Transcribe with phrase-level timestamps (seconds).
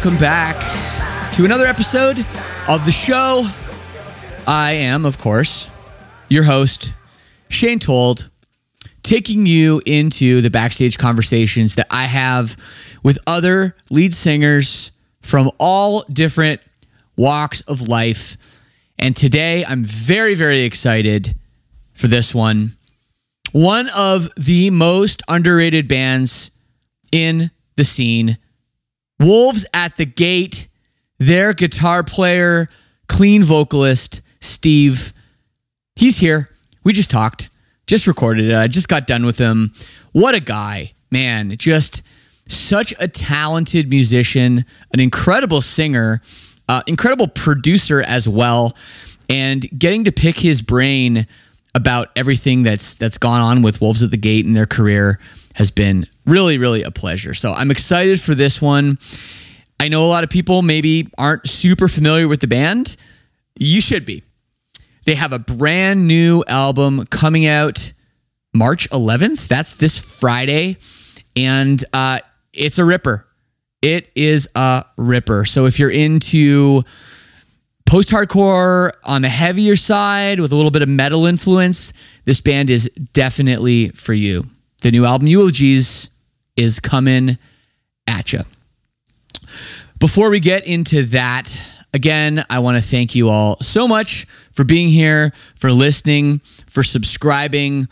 [0.00, 2.24] Welcome back to another episode
[2.68, 3.44] of the show.
[4.46, 5.66] I am, of course,
[6.28, 6.94] your host,
[7.48, 8.30] Shane Told,
[9.02, 12.56] taking you into the backstage conversations that I have
[13.02, 16.60] with other lead singers from all different
[17.16, 18.36] walks of life.
[19.00, 21.34] And today I'm very, very excited
[21.94, 22.76] for this one
[23.50, 26.52] one of the most underrated bands
[27.10, 28.38] in the scene.
[29.18, 30.68] Wolves at the Gate,
[31.18, 32.68] their guitar player,
[33.08, 35.12] clean vocalist, Steve.
[35.96, 36.50] He's here.
[36.84, 37.48] We just talked,
[37.86, 38.56] just recorded it.
[38.56, 39.74] I just got done with him.
[40.12, 41.56] What a guy, man.
[41.56, 42.02] Just
[42.48, 46.22] such a talented musician, an incredible singer,
[46.68, 48.76] uh, incredible producer as well.
[49.28, 51.26] And getting to pick his brain
[51.74, 55.18] about everything that's that's gone on with Wolves at the Gate in their career
[55.54, 57.34] has been really really a pleasure.
[57.34, 58.98] So I'm excited for this one.
[59.80, 62.96] I know a lot of people maybe aren't super familiar with the band.
[63.58, 64.22] You should be.
[65.04, 67.92] They have a brand new album coming out
[68.52, 69.48] March 11th.
[69.48, 70.76] That's this Friday,
[71.36, 72.18] and uh,
[72.52, 73.26] it's a ripper.
[73.80, 75.44] It is a ripper.
[75.44, 76.82] So if you're into
[77.86, 81.92] post hardcore on the heavier side with a little bit of metal influence,
[82.24, 84.46] this band is definitely for you.
[84.82, 86.10] The new album Eulogies
[86.58, 87.38] is coming
[88.06, 88.40] at you.
[89.98, 91.64] Before we get into that,
[91.94, 96.82] again, I want to thank you all so much for being here, for listening, for
[96.82, 97.88] subscribing.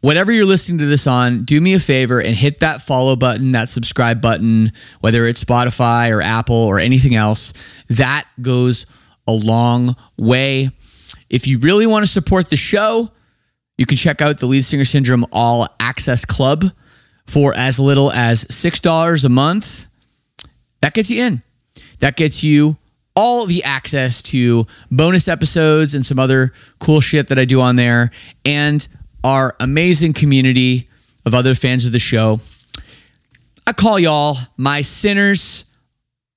[0.00, 3.52] Whatever you're listening to this on, do me a favor and hit that follow button,
[3.52, 7.52] that subscribe button, whether it's Spotify or Apple or anything else.
[7.88, 8.86] That goes
[9.26, 10.70] a long way.
[11.28, 13.10] If you really want to support the show,
[13.76, 16.64] you can check out the Lead Singer Syndrome All Access Club
[17.30, 19.86] for as little as $6 a month.
[20.80, 21.42] That gets you in.
[22.00, 22.76] That gets you
[23.14, 27.76] all the access to bonus episodes and some other cool shit that I do on
[27.76, 28.10] there
[28.44, 28.86] and
[29.22, 30.88] our amazing community
[31.24, 32.40] of other fans of the show.
[33.66, 35.64] I call y'all my sinners.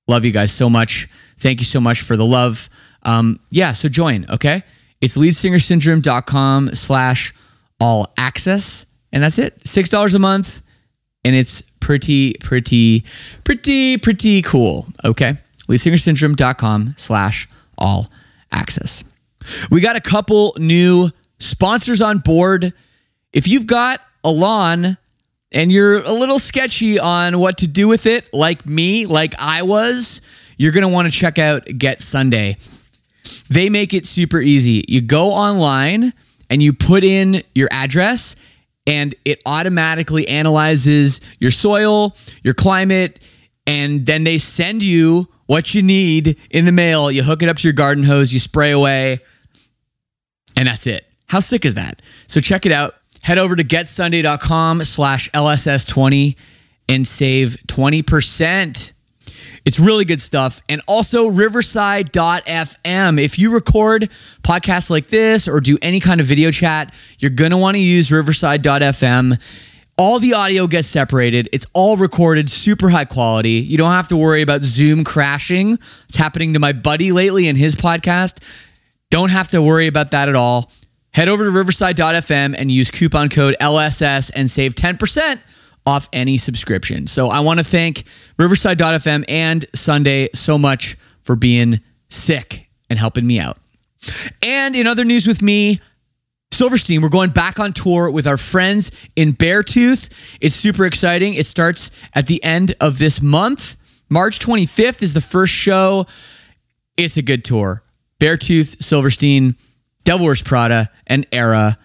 [0.06, 1.08] Love you guys so much.
[1.38, 2.68] Thank you so much for the love.
[3.02, 4.62] Um, yeah, so join, okay?
[5.00, 7.34] It's leadsingersyndrome.com slash
[7.80, 8.86] all access.
[9.12, 9.58] And that's it.
[9.64, 10.63] $6 a month.
[11.24, 13.04] And it's pretty, pretty,
[13.44, 15.38] pretty, pretty cool, okay?
[15.68, 17.48] leadsingersyndrome.com slash
[17.78, 18.10] all
[18.52, 19.02] access.
[19.70, 22.72] We got a couple new sponsors on board.
[23.32, 24.96] If you've got a lawn
[25.52, 29.62] and you're a little sketchy on what to do with it, like me, like I
[29.62, 30.20] was,
[30.56, 32.56] you're going to want to check out Get Sunday.
[33.48, 34.84] They make it super easy.
[34.88, 36.12] You go online
[36.50, 38.36] and you put in your address,
[38.86, 43.22] and it automatically analyzes your soil, your climate,
[43.66, 47.10] and then they send you what you need in the mail.
[47.10, 49.20] You hook it up to your garden hose, you spray away,
[50.56, 51.06] and that's it.
[51.26, 52.00] How sick is that?
[52.26, 52.94] So check it out.
[53.22, 56.36] Head over to getsunday.com slash LSS20
[56.88, 58.92] and save 20%.
[59.64, 60.60] It's really good stuff.
[60.68, 63.20] And also riverside.fm.
[63.20, 64.10] If you record
[64.42, 67.80] podcasts like this or do any kind of video chat, you're going to want to
[67.80, 69.40] use riverside.fm.
[69.96, 71.48] All the audio gets separated.
[71.52, 73.52] It's all recorded, super high quality.
[73.52, 75.78] You don't have to worry about Zoom crashing.
[76.08, 78.42] It's happening to my buddy lately in his podcast.
[79.10, 80.72] Don't have to worry about that at all.
[81.12, 85.38] Head over to riverside.fm and use coupon code LSS and save 10%
[85.86, 87.06] off any subscription.
[87.06, 88.04] So I want to thank
[88.38, 93.58] Riverside.fm and Sunday so much for being sick and helping me out.
[94.42, 95.80] And in other news with me,
[96.52, 100.12] Silverstein, we're going back on tour with our friends in Beartooth.
[100.40, 101.34] It's super exciting.
[101.34, 103.76] It starts at the end of this month.
[104.08, 106.06] March 25th is the first show.
[106.96, 107.82] It's a good tour.
[108.20, 109.56] Beartooth, Silverstein,
[110.04, 111.76] Devil Wears Prada, and Era.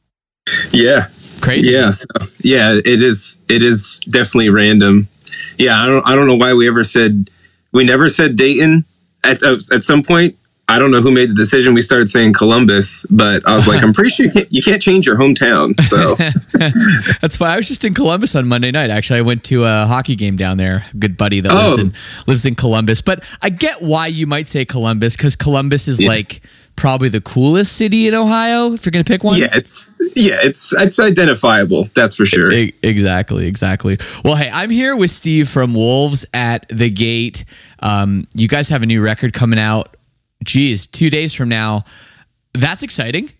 [0.73, 1.09] Yeah.
[1.41, 1.73] Crazy.
[1.73, 2.07] Yeah, so,
[2.43, 3.41] yeah, it is.
[3.49, 5.09] It is definitely random.
[5.59, 6.07] Yeah, I don't.
[6.07, 7.31] I don't know why we ever said
[7.73, 8.85] we never said Dayton
[9.25, 10.37] at at some point.
[10.71, 11.75] I don't know who made the decision.
[11.75, 14.81] We started saying Columbus, but I was like, I'm pretty sure you can't, you can't
[14.81, 15.79] change your hometown.
[15.85, 16.15] So
[17.21, 17.51] That's fine.
[17.51, 18.91] I was just in Columbus on Monday night.
[18.91, 20.87] Actually, I went to a hockey game down there.
[20.93, 21.81] A good buddy that lives Oh.
[21.83, 21.93] in
[22.27, 23.03] lives in Columbus.
[23.03, 26.09] But I get why you might say Columbus because Columbus is Yeah.
[26.09, 26.41] like
[26.77, 28.73] probably the coolest city in Ohio.
[28.73, 31.89] If you're gonna pick one, yeah, it's yeah, it's it's identifiable.
[31.95, 32.51] That's for sure.
[32.83, 33.99] Exactly, exactly.
[34.25, 37.45] Well, hey, I'm here with Steve from Wolves at the Gate.
[37.81, 39.97] Um, you guys have a new record coming out.
[40.45, 41.85] Geez, two days from now.
[42.55, 43.31] That's exciting.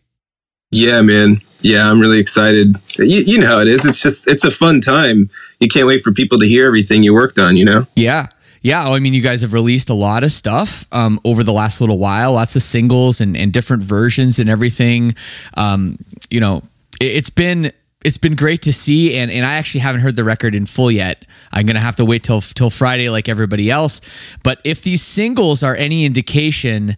[0.71, 1.41] Yeah, man.
[1.63, 2.77] Yeah, I'm really excited.
[2.99, 3.85] You, you know how it is.
[3.85, 5.29] It's just it's a fun time.
[5.59, 7.57] You can't wait for people to hear everything you worked on.
[7.57, 7.87] You know.
[7.97, 8.29] Yeah.
[8.63, 8.87] Yeah.
[8.87, 11.81] Oh, I mean, you guys have released a lot of stuff um, over the last
[11.81, 15.15] little while, lots of singles and, and different versions and everything.
[15.55, 15.99] Um,
[16.31, 16.63] you know,
[17.01, 17.73] it, it's been
[18.05, 20.91] it's been great to see and, and I actually haven't heard the record in full
[20.91, 21.27] yet.
[21.53, 24.01] I'm gonna have to wait till till Friday like everybody else.
[24.43, 26.97] But if these singles are any indication,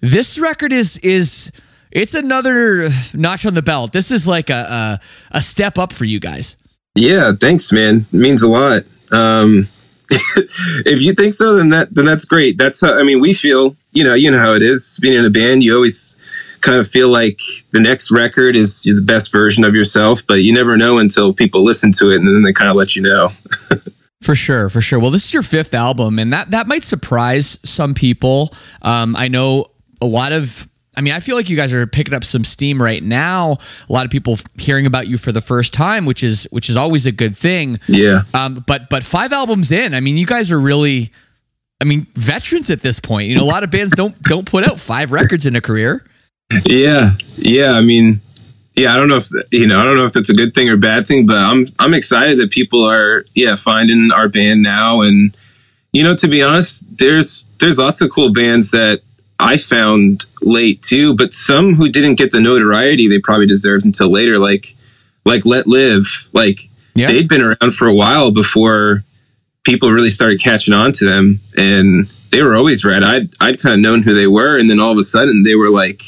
[0.00, 1.52] this record is is
[1.90, 3.92] it's another notch on the belt.
[3.92, 4.98] This is like a
[5.32, 6.56] a, a step up for you guys.
[6.94, 8.06] Yeah, thanks, man.
[8.12, 8.82] It means a lot.
[9.12, 9.68] Um,
[10.10, 12.58] if you think so, then that then that's great.
[12.58, 13.76] That's how I mean we feel.
[13.92, 15.62] You know, you know how it is being in a band.
[15.62, 16.16] You always
[16.60, 17.40] kind of feel like
[17.70, 21.64] the next record is the best version of yourself, but you never know until people
[21.64, 23.30] listen to it and then they kind of let you know.
[24.22, 24.98] For sure, for sure.
[24.98, 28.52] Well, this is your fifth album, and that that might surprise some people.
[28.82, 29.66] Um, I know
[30.02, 30.68] a lot of.
[30.94, 33.56] I mean, I feel like you guys are picking up some steam right now.
[33.88, 36.76] A lot of people hearing about you for the first time, which is which is
[36.76, 37.80] always a good thing.
[37.88, 38.24] Yeah.
[38.34, 41.12] Um, but but five albums in, I mean, you guys are really,
[41.80, 43.30] I mean, veterans at this point.
[43.30, 46.04] You know, a lot of bands don't don't put out five records in a career.
[46.66, 47.72] Yeah, yeah.
[47.72, 48.20] I mean,
[48.76, 48.92] yeah.
[48.92, 49.80] I don't know if you know.
[49.80, 52.38] I don't know if that's a good thing or bad thing, but I'm I'm excited
[52.38, 55.36] that people are yeah finding our band now, and
[55.92, 59.02] you know, to be honest, there's there's lots of cool bands that
[59.38, 64.10] I found late too, but some who didn't get the notoriety they probably deserved until
[64.10, 64.74] later, like
[65.24, 67.06] like Let Live, like Yeah.
[67.06, 69.04] they'd been around for a while before
[69.62, 73.02] people really started catching on to them, and they were always red.
[73.04, 75.54] I'd I'd kind of known who they were, and then all of a sudden they
[75.54, 76.02] were like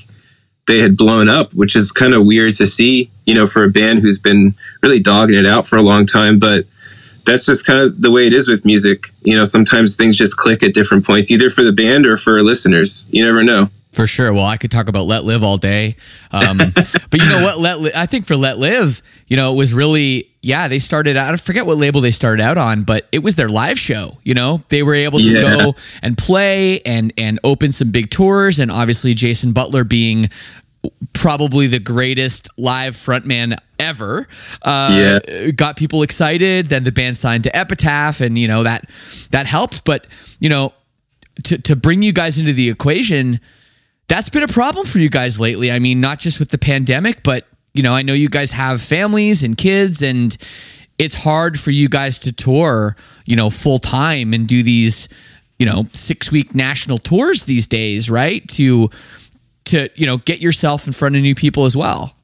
[0.66, 3.68] they had blown up, which is kind of weird to see, you know, for a
[3.70, 6.38] band who's been really dogging it out for a long time.
[6.38, 6.66] But
[7.24, 9.08] that's just kind of the way it is with music.
[9.22, 12.42] You know, sometimes things just click at different points, either for the band or for
[12.42, 13.06] listeners.
[13.10, 13.70] You never know.
[13.92, 14.32] For sure.
[14.32, 15.96] Well, I could talk about Let Live all day.
[16.30, 16.58] Um,
[17.10, 17.60] but you know what?
[17.60, 20.68] Let Li- I think for Let Live, you know, it was really yeah.
[20.68, 21.32] They started out.
[21.32, 24.18] I forget what label they started out on, but it was their live show.
[24.24, 25.40] You know, they were able to Yeah.
[25.56, 30.28] go and play and and open some big tours, and obviously Jason Butler being
[31.12, 34.26] probably the greatest live frontman ever.
[34.62, 35.20] Uh,
[35.54, 36.66] got people excited.
[36.66, 38.88] Then the band signed to Epitaph, and you know that
[39.30, 39.84] that helped.
[39.84, 40.06] But
[40.40, 40.72] you know,
[41.44, 43.38] to to bring you guys into the equation,
[44.08, 45.70] that's been a problem for you guys lately.
[45.70, 48.82] I mean, not just with the pandemic, but you know, I know you guys have
[48.82, 50.36] families and kids, and
[50.98, 55.08] it's hard for you guys to tour, you know, full time and do these,
[55.58, 58.46] you know, six week national tours these days, right?
[58.50, 58.90] To
[59.66, 62.14] to you know get yourself in front of new people as well.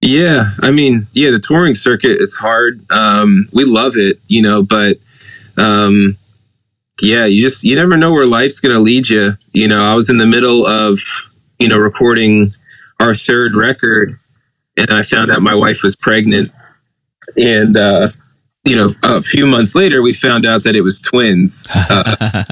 [0.00, 2.80] Yeah, I mean, yeah, the touring circuit is hard.
[2.90, 4.98] Um, we love it, you know, but
[5.56, 6.16] um,
[7.02, 9.36] yeah, you just you never know where life's going to lead you.
[9.52, 11.00] You know, I was in the middle of
[11.58, 12.54] you know recording
[13.00, 14.18] our third record,
[14.78, 16.52] and I found out my wife was pregnant,
[17.36, 18.10] and uh,
[18.64, 22.44] you know, a few months later, we found out that it was twins, uh,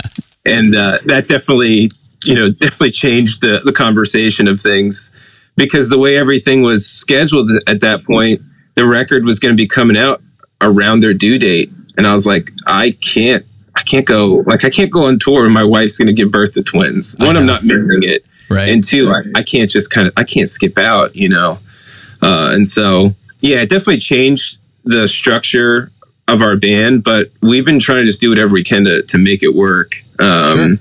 [0.44, 1.90] and uh, that definitely
[2.24, 5.12] you know definitely changed the the conversation of things.
[5.58, 8.42] Because the way everything was scheduled at that point,
[8.74, 10.20] the record was going to be coming out
[10.60, 13.42] around their due date, and I was like, I can't,
[13.74, 16.30] I can't go, like, I can't go on tour, and my wife's going to give
[16.30, 17.16] birth to twins.
[17.18, 18.68] One, I'm not missing it, Right.
[18.68, 21.58] and two, I, I can't just kind of, I can't skip out, you know,
[22.22, 25.90] uh, and so yeah, it definitely changed the structure
[26.28, 29.18] of our band, but we've been trying to just do whatever we can to to
[29.18, 29.92] make it work.
[30.18, 30.78] Um,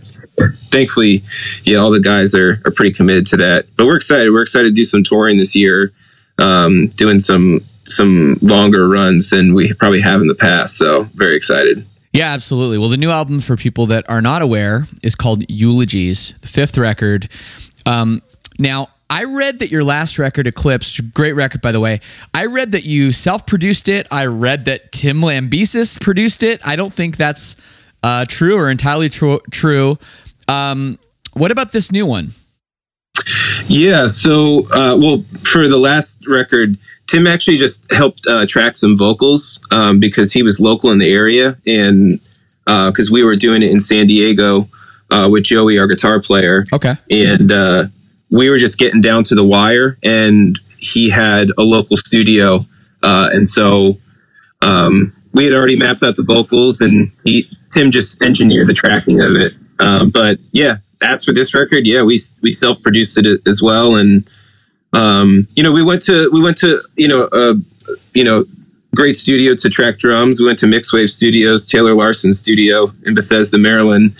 [0.70, 1.24] Thankfully,
[1.64, 3.68] yeah, all the guys are are pretty committed to that.
[3.78, 4.32] But we're excited.
[4.32, 5.94] We're excited to do some touring this year,
[6.38, 10.78] um, doing some some longer runs than we probably have in the past.
[10.78, 11.86] So very excited.
[12.12, 12.78] Yeah, absolutely.
[12.78, 16.78] Well, the new album for people that are not aware is called Eulogies, the fifth
[16.78, 17.30] record.
[17.86, 18.22] Um,
[18.58, 22.00] now, I read that your last record, Eclipse, great record by the way.
[22.34, 24.08] I read that you self-produced it.
[24.12, 26.60] I read that Tim Lambesis produced it.
[26.66, 27.56] I don't think that's
[28.04, 29.98] uh, true or entirely tru- true.
[30.48, 30.98] Um,
[31.34, 32.32] what about this new one?
[33.68, 34.08] Yeah.
[34.08, 39.60] So, uh, well, for the last record, Tim actually just helped uh, track some vocals
[39.72, 42.20] um, because he was local in the area, and
[42.66, 44.68] because we were doing it in San Diego
[45.12, 46.96] uh, with Joey, our guitar player, Okay.
[47.12, 47.86] and uh,
[48.30, 49.98] we were just getting down to the wire.
[50.04, 52.66] And he had a local studio,
[53.02, 53.98] uh, and so
[54.62, 59.22] um, we had already mapped out the vocals, and he, Tim just engineered the tracking
[59.22, 59.54] of it.
[59.80, 63.96] Uh, but yeah, as for this record, yeah, we we self produced it as well,
[63.96, 64.30] and
[64.94, 67.56] um, you know, we went to we went to you know a
[68.14, 68.46] you know
[68.96, 70.40] great studio to track drums.
[70.40, 74.16] We went to Mixwave Studios, Taylor Larson Studio in Bethesda, Maryland,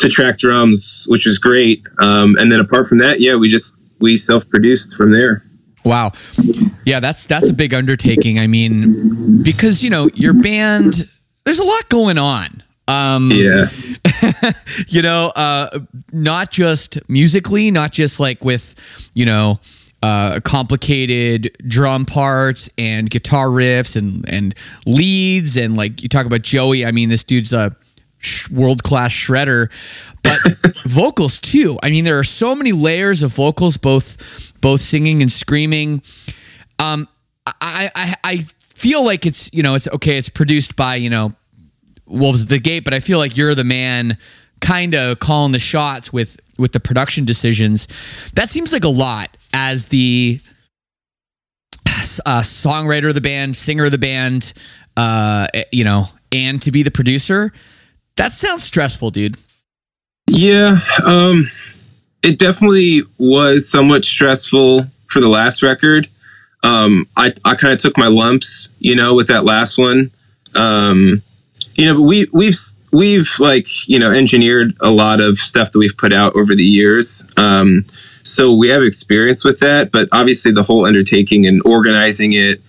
[0.00, 1.82] to track drums, which was great.
[1.98, 5.42] Um, and then apart from that, yeah, we just we self produced from there.
[5.84, 6.12] Wow.
[6.84, 8.38] Yeah, that's that's a big undertaking.
[8.38, 11.08] I mean, because you know, your band
[11.44, 12.62] there's a lot going on.
[12.86, 13.66] Um Yeah,
[14.88, 15.80] you know, uh
[16.12, 18.74] not just musically, not just like with,
[19.14, 19.60] you know,
[20.02, 24.54] uh complicated drum parts and guitar riffs and and
[24.86, 27.74] leads and like you talk about Joey, I mean, this dude's a
[28.50, 29.70] world class shredder,
[30.22, 30.38] but
[30.84, 31.78] vocals too.
[31.82, 36.02] I mean, there are so many layers of vocals, both both singing and screaming.
[36.78, 37.08] Um,
[37.46, 40.16] I I I feel like it's you know it's okay.
[40.16, 41.32] It's produced by you know
[42.06, 44.18] Wolves at the Gate, but I feel like you're the man
[44.60, 47.88] kind of calling the shots with with the production decisions.
[48.34, 50.40] That seems like a lot as the
[52.24, 54.52] uh, songwriter of the band, singer of the band,
[54.96, 57.52] uh, you know, and to be the producer.
[58.20, 59.38] That sounds stressful, dude.
[60.26, 61.44] Yeah, um,
[62.22, 66.06] it definitely was somewhat stressful for the last record.
[66.62, 70.10] Um, I I kind of took my lumps, you know, with that last one.
[70.54, 71.22] Um,
[71.76, 72.58] you know, but we we've
[72.92, 76.62] we've like you know engineered a lot of stuff that we've put out over the
[76.62, 77.26] years.
[77.38, 77.86] Um,
[78.22, 82.60] so we have experience with that, but obviously the whole undertaking and organizing it,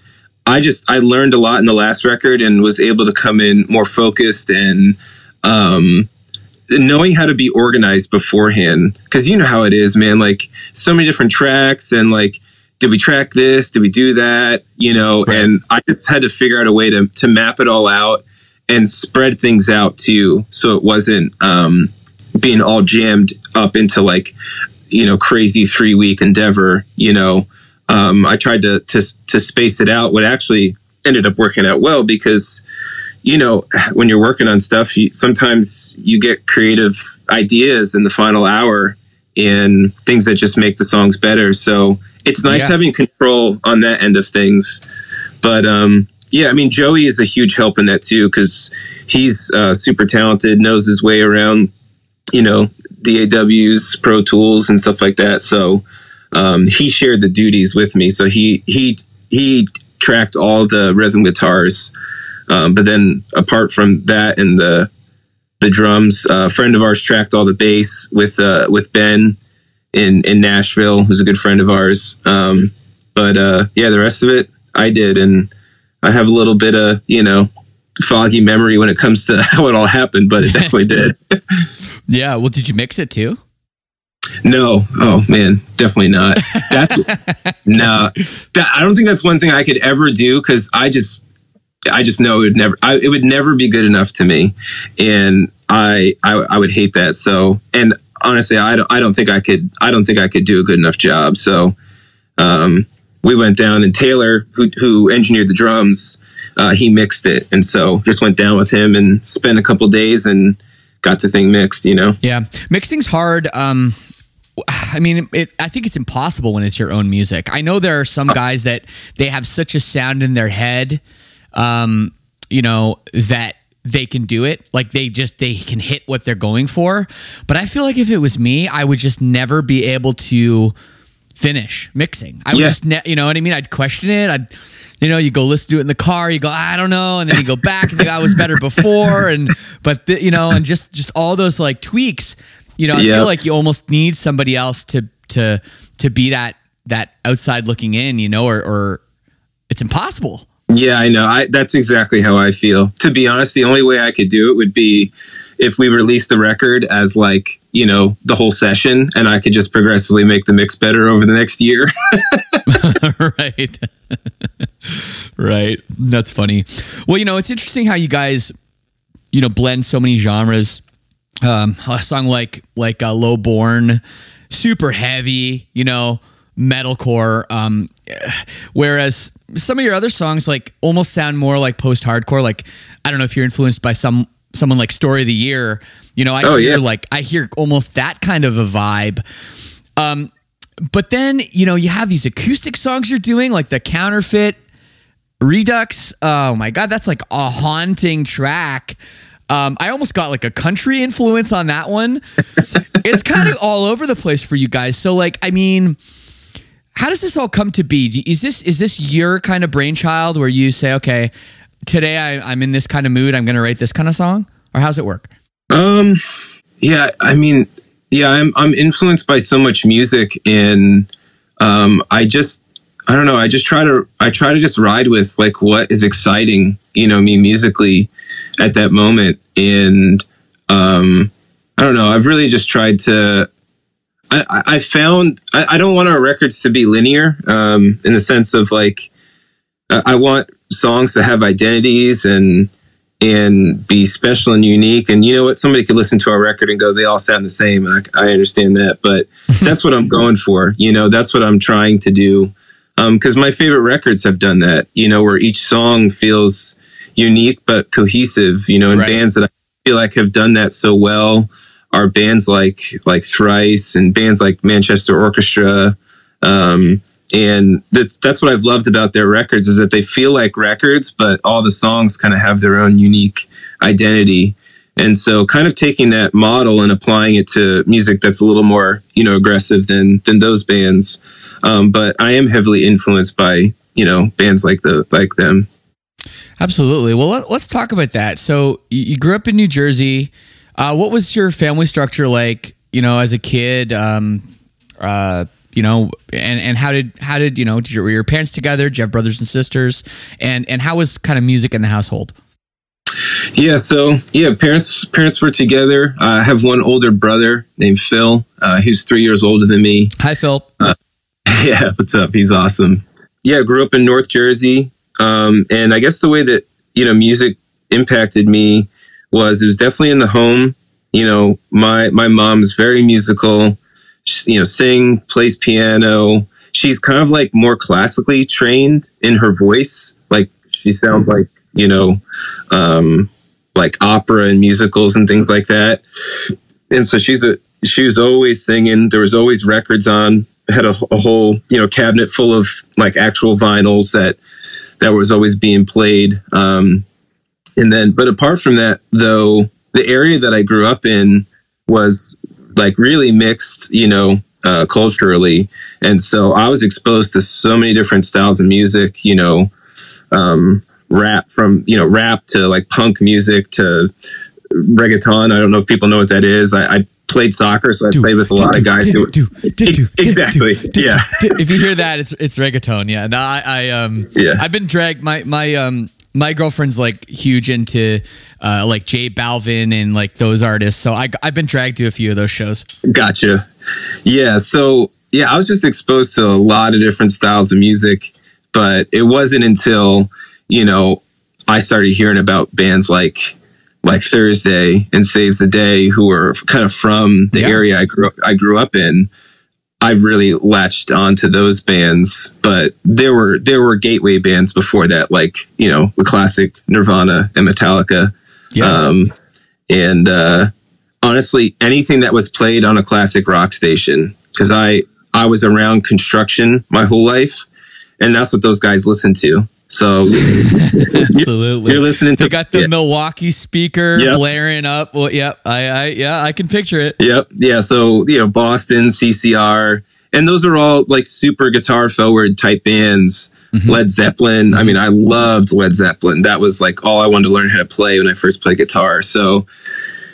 [0.48, 3.42] I just I learned a lot in the last record and was able to come
[3.42, 4.96] in more focused and
[5.44, 6.10] um,
[6.70, 8.98] knowing how to be organized beforehand.
[9.04, 10.20] Because you know how it is, man.
[10.20, 12.40] Like so many different tracks and like
[12.82, 13.70] did we track this?
[13.70, 14.64] Did we do that?
[14.76, 15.38] You know, right.
[15.38, 18.26] and I just had to figure out a way to to map it all out
[18.68, 21.90] and spread things out too, so it wasn't um,
[22.40, 24.34] being all jammed up into like
[24.88, 26.84] you know crazy three week endeavor.
[26.96, 27.48] You know,
[27.88, 30.12] um, I tried to to to space it out.
[30.12, 32.64] What actually ended up working out well because
[33.24, 33.64] you know
[33.94, 36.96] when you're working on stuff, you, sometimes you get creative
[37.30, 38.98] ideas in the final hour
[39.36, 41.54] in things that just make the songs better.
[41.54, 42.68] So it's nice yeah.
[42.70, 44.86] having control on that end of things.
[45.42, 48.74] But um, yeah, I mean, Joey is a huge help in that too because
[49.08, 51.72] he's uh, super talented, knows his way around,
[52.32, 52.70] you know,
[53.02, 55.42] DAWs, Pro Tools, and stuff like that.
[55.42, 55.84] So
[56.32, 58.10] um, he shared the duties with me.
[58.10, 59.00] So he he
[59.30, 59.68] he
[60.00, 61.92] tracked all the rhythm guitars.
[62.52, 64.92] Um, but then apart from that and the
[65.62, 69.38] the drums, uh, a friend of ours tracked all the bass with uh, with Ben
[69.94, 72.18] in in Nashville, who's a good friend of ours.
[72.26, 72.72] Um,
[73.14, 75.54] but uh, yeah, the rest of it I did, and
[76.04, 77.50] I have a little bit of you know
[78.04, 81.16] foggy memory when it comes to how it all happened, but it definitely did.
[82.08, 82.36] yeah.
[82.36, 83.38] Well, did you mix it too?
[84.44, 84.84] No.
[85.00, 86.38] Oh man, definitely not.
[86.70, 86.98] That's
[87.66, 88.12] no.
[88.54, 91.26] That, I don't think that's one thing I could ever do because I just,
[91.90, 94.54] I just know it would never, I, it would never be good enough to me,
[95.00, 97.16] and I, I, I would hate that.
[97.16, 100.46] So, and honestly, I don't, I don't think I could, I don't think I could
[100.46, 101.38] do a good enough job.
[101.38, 101.76] So,
[102.38, 102.86] um,
[103.24, 106.18] we went down and Taylor, who, who engineered the drums,
[106.58, 107.48] uh, he mixed it.
[107.52, 110.62] And so just went down with him and spent a couple days and
[111.02, 112.14] got the thing mixed, you know?
[112.22, 112.46] Yeah.
[112.70, 113.48] Mixing's hard.
[113.54, 113.94] Um,
[114.68, 117.54] I mean, it, I think it's impossible when it's your own music.
[117.54, 118.86] I know there are some guys that
[119.18, 121.00] they have such a sound in their head,
[121.54, 122.14] um,
[122.50, 124.68] you know, that they can do it.
[124.74, 127.08] Like they just they can hit what they're going for.
[127.48, 130.74] But I feel like if it was me, I would just never be able to
[131.34, 132.42] finish mixing.
[132.46, 132.68] I would yeah.
[132.68, 133.54] just ne- you know what I mean?
[133.54, 134.30] I'd question it.
[134.30, 134.48] I'd
[135.02, 137.20] you know, you go listen to it in the car, you go, I don't know,
[137.20, 139.50] and then you go back and think I was better before and
[139.82, 142.36] but the, you know, and just just all those like tweaks,
[142.78, 143.18] you know, I yep.
[143.18, 145.60] feel like you almost need somebody else to to
[145.98, 149.02] to be that that outside looking in, you know, or or
[149.72, 150.48] it's impossible.
[150.74, 151.26] Yeah, I know.
[151.26, 152.90] I, that's exactly how I feel.
[153.00, 155.12] To be honest, the only way I could do it would be
[155.58, 159.54] if we released the record as like, you know, the whole session and I could
[159.54, 161.88] just progressively make the mix better over the next year.
[163.38, 163.80] right.
[165.38, 165.80] right.
[165.90, 166.66] That's funny.
[167.08, 168.52] Well, you know, it's interesting how you guys,
[169.32, 170.82] you know, blend so many genres.
[171.42, 174.02] Um, a song like like uh, Low Born,
[174.50, 176.20] super heavy, you know,
[176.58, 177.46] metalcore.
[177.50, 177.90] Um,
[178.74, 182.42] whereas some of your other songs like almost sound more like post hardcore.
[182.42, 182.66] Like
[183.06, 185.82] I don't know if you're influenced by some someone like Story of the Year.
[186.16, 186.84] You know, I oh, hear yeah.
[186.84, 189.26] like I hear almost that kind of a vibe.
[189.98, 190.32] Um,
[190.92, 194.56] but then you know you have these acoustic songs you're doing like the counterfeit
[195.40, 198.96] redux oh my god that's like a haunting track
[199.50, 202.22] um, i almost got like a country influence on that one
[203.06, 205.98] it's kind of all over the place for you guys so like i mean
[206.96, 210.38] how does this all come to be is this is this your kind of brainchild
[210.38, 211.32] where you say okay
[211.86, 214.46] today I, i'm in this kind of mood i'm gonna write this kind of song
[214.74, 215.28] or how's it work
[215.70, 216.14] um
[216.80, 217.68] yeah i mean
[218.12, 221.10] yeah, I'm I'm influenced by so much music, and
[221.62, 222.64] um, I just
[223.08, 223.38] I don't know.
[223.38, 227.08] I just try to I try to just ride with like what is exciting, you
[227.08, 228.10] know, me musically
[228.60, 230.24] at that moment, and
[230.68, 231.32] um,
[231.78, 232.10] I don't know.
[232.10, 233.50] I've really just tried to.
[234.32, 238.20] I, I found I, I don't want our records to be linear um, in the
[238.20, 239.12] sense of like
[239.90, 242.70] I want songs to have identities and
[243.20, 245.10] and be special and unique.
[245.10, 245.60] And you know what?
[245.60, 247.86] Somebody could listen to our record and go, they all sound the same.
[247.86, 249.28] And I, I understand that, but
[249.62, 250.74] that's what I'm going for.
[250.78, 252.52] You know, that's what I'm trying to do.
[252.98, 256.76] Um, cause my favorite records have done that, you know, where each song feels
[257.14, 258.68] unique but cohesive.
[258.68, 259.10] You know, and Right.
[259.10, 259.50] bands that I
[259.86, 261.50] feel like have done that so well
[261.94, 265.98] are bands like like Thrice and bands like Manchester Orchestra.
[266.42, 267.02] Um,
[267.34, 271.12] and that's that's what I've loved about their records is that they feel like records,
[271.12, 273.50] but all the songs kind of have their own unique
[273.82, 274.56] identity.
[274.98, 278.64] And so, kind of taking that model and applying it to music that's a little
[278.64, 281.22] more, you know, aggressive than than those bands.
[281.64, 285.68] Um, but I am heavily influenced by, you know, bands like the like them.
[286.60, 287.14] Absolutely.
[287.14, 288.38] Well, let, us talk about that.
[288.38, 290.32] So you, you grew up in New Jersey.
[290.82, 292.76] Uh, what was your family structure like?
[292.92, 294.42] You know, as a kid, um,
[295.00, 297.80] uh, you know, and and how did how did you know?
[297.82, 298.90] Did your, were your parents together?
[298.90, 300.04] Did you have brothers and sisters?
[300.40, 302.34] And and how was kind of music in the household?
[303.54, 306.16] Yeah, so yeah, parents parents were together.
[306.20, 308.44] Uh, I have one older brother named Phil.
[308.60, 310.10] Uh, he's three years older than me.
[310.20, 310.66] Hi, Phil.
[311.64, 312.34] Yeah, what's up?
[312.34, 313.06] He's awesome.
[313.44, 314.90] Yeah, grew up in North Jersey.
[315.20, 316.66] Um, and I guess the way that,
[316.96, 317.58] you know, music
[317.92, 318.90] impacted me
[319.32, 320.76] was it was definitely in the home.
[321.14, 323.78] You know, my my mom's very musical.
[324.46, 326.48] You know, sing, plays piano.
[326.74, 330.14] She's kind of like more classically trained in her voice.
[330.30, 332.22] Like she sounds like, you know,
[332.70, 333.30] um,
[333.76, 336.04] like opera and musicals and things like that.
[336.92, 339.10] And so she's a she was always singing.
[339.10, 340.46] There was always records on.
[340.70, 344.38] Had a, a whole you know cabinet full of like actual vinyls that
[345.00, 346.42] that was always being played.
[346.54, 347.06] Um,
[347.78, 351.46] and then, but apart from that, though, the area that I grew up in
[351.88, 352.36] was
[352.76, 355.70] like really mixed, you know, uh, culturally.
[356.02, 359.72] And so I was exposed to so many different styles of music, you know,
[360.32, 364.14] um, rap from, you know, rap to like punk music to
[364.74, 365.46] reggaeton.
[365.52, 366.74] I don't know if people know what that is.
[366.74, 369.28] I, I played soccer, so I played with a lot of guys who.
[369.64, 370.76] Ex- exactly.
[370.96, 371.20] Yeah.
[371.42, 373.10] if you hear that, it's it's reggaeton.
[373.10, 373.28] Yeah.
[373.28, 374.56] No, I, I um Yeah.
[374.60, 375.24] I've been dragged.
[375.24, 378.20] My my um my girlfriend's like huge into
[378.62, 381.02] uh like J Balvin and like those artists.
[381.02, 382.84] So I I've been dragged to a few of those shows.
[383.12, 383.68] Gotcha.
[384.24, 384.58] Yeah.
[384.58, 388.32] So, yeah, I was just exposed to a lot of different styles of music,
[388.74, 390.30] but it wasn't until,
[390.68, 391.22] you know,
[391.68, 393.38] I started hearing about bands like,
[394.04, 397.68] like Thursday and Saves the Day, who were kind of from the Yeah.
[397.68, 399.30] area I grew I grew up in.
[400.02, 405.30] I really latched onto those bands, but there were there were gateway bands before that,
[405.30, 408.34] like you know the classic Nirvana and Metallica.
[409.06, 409.32] Um,
[409.90, 410.68] and uh,
[411.22, 416.04] honestly, anything that was played on a classic rock station, because I I was around
[416.04, 417.68] construction my whole life,
[418.20, 419.68] and that's what those guys listened to.
[419.92, 421.92] So Absolutely.
[421.92, 422.88] you're listening to They got the yeah.
[422.88, 424.38] Milwaukee speaker Yep.
[424.38, 425.14] blaring up.
[425.14, 425.60] Well, yep.
[425.66, 427.16] I, I, yeah, I can picture it.
[427.20, 427.48] Yep.
[427.52, 427.82] Yeah.
[427.82, 433.52] So, you know, Boston, CCR, and those are all like super guitar forward type bands.
[433.74, 433.90] Mm-hmm.
[433.90, 434.74] Led Zeppelin.
[434.74, 436.42] I mean, I loved Led Zeppelin.
[436.42, 438.78] That was like all I wanted to learn how to play when I first played
[438.78, 439.22] guitar.
[439.22, 439.66] So,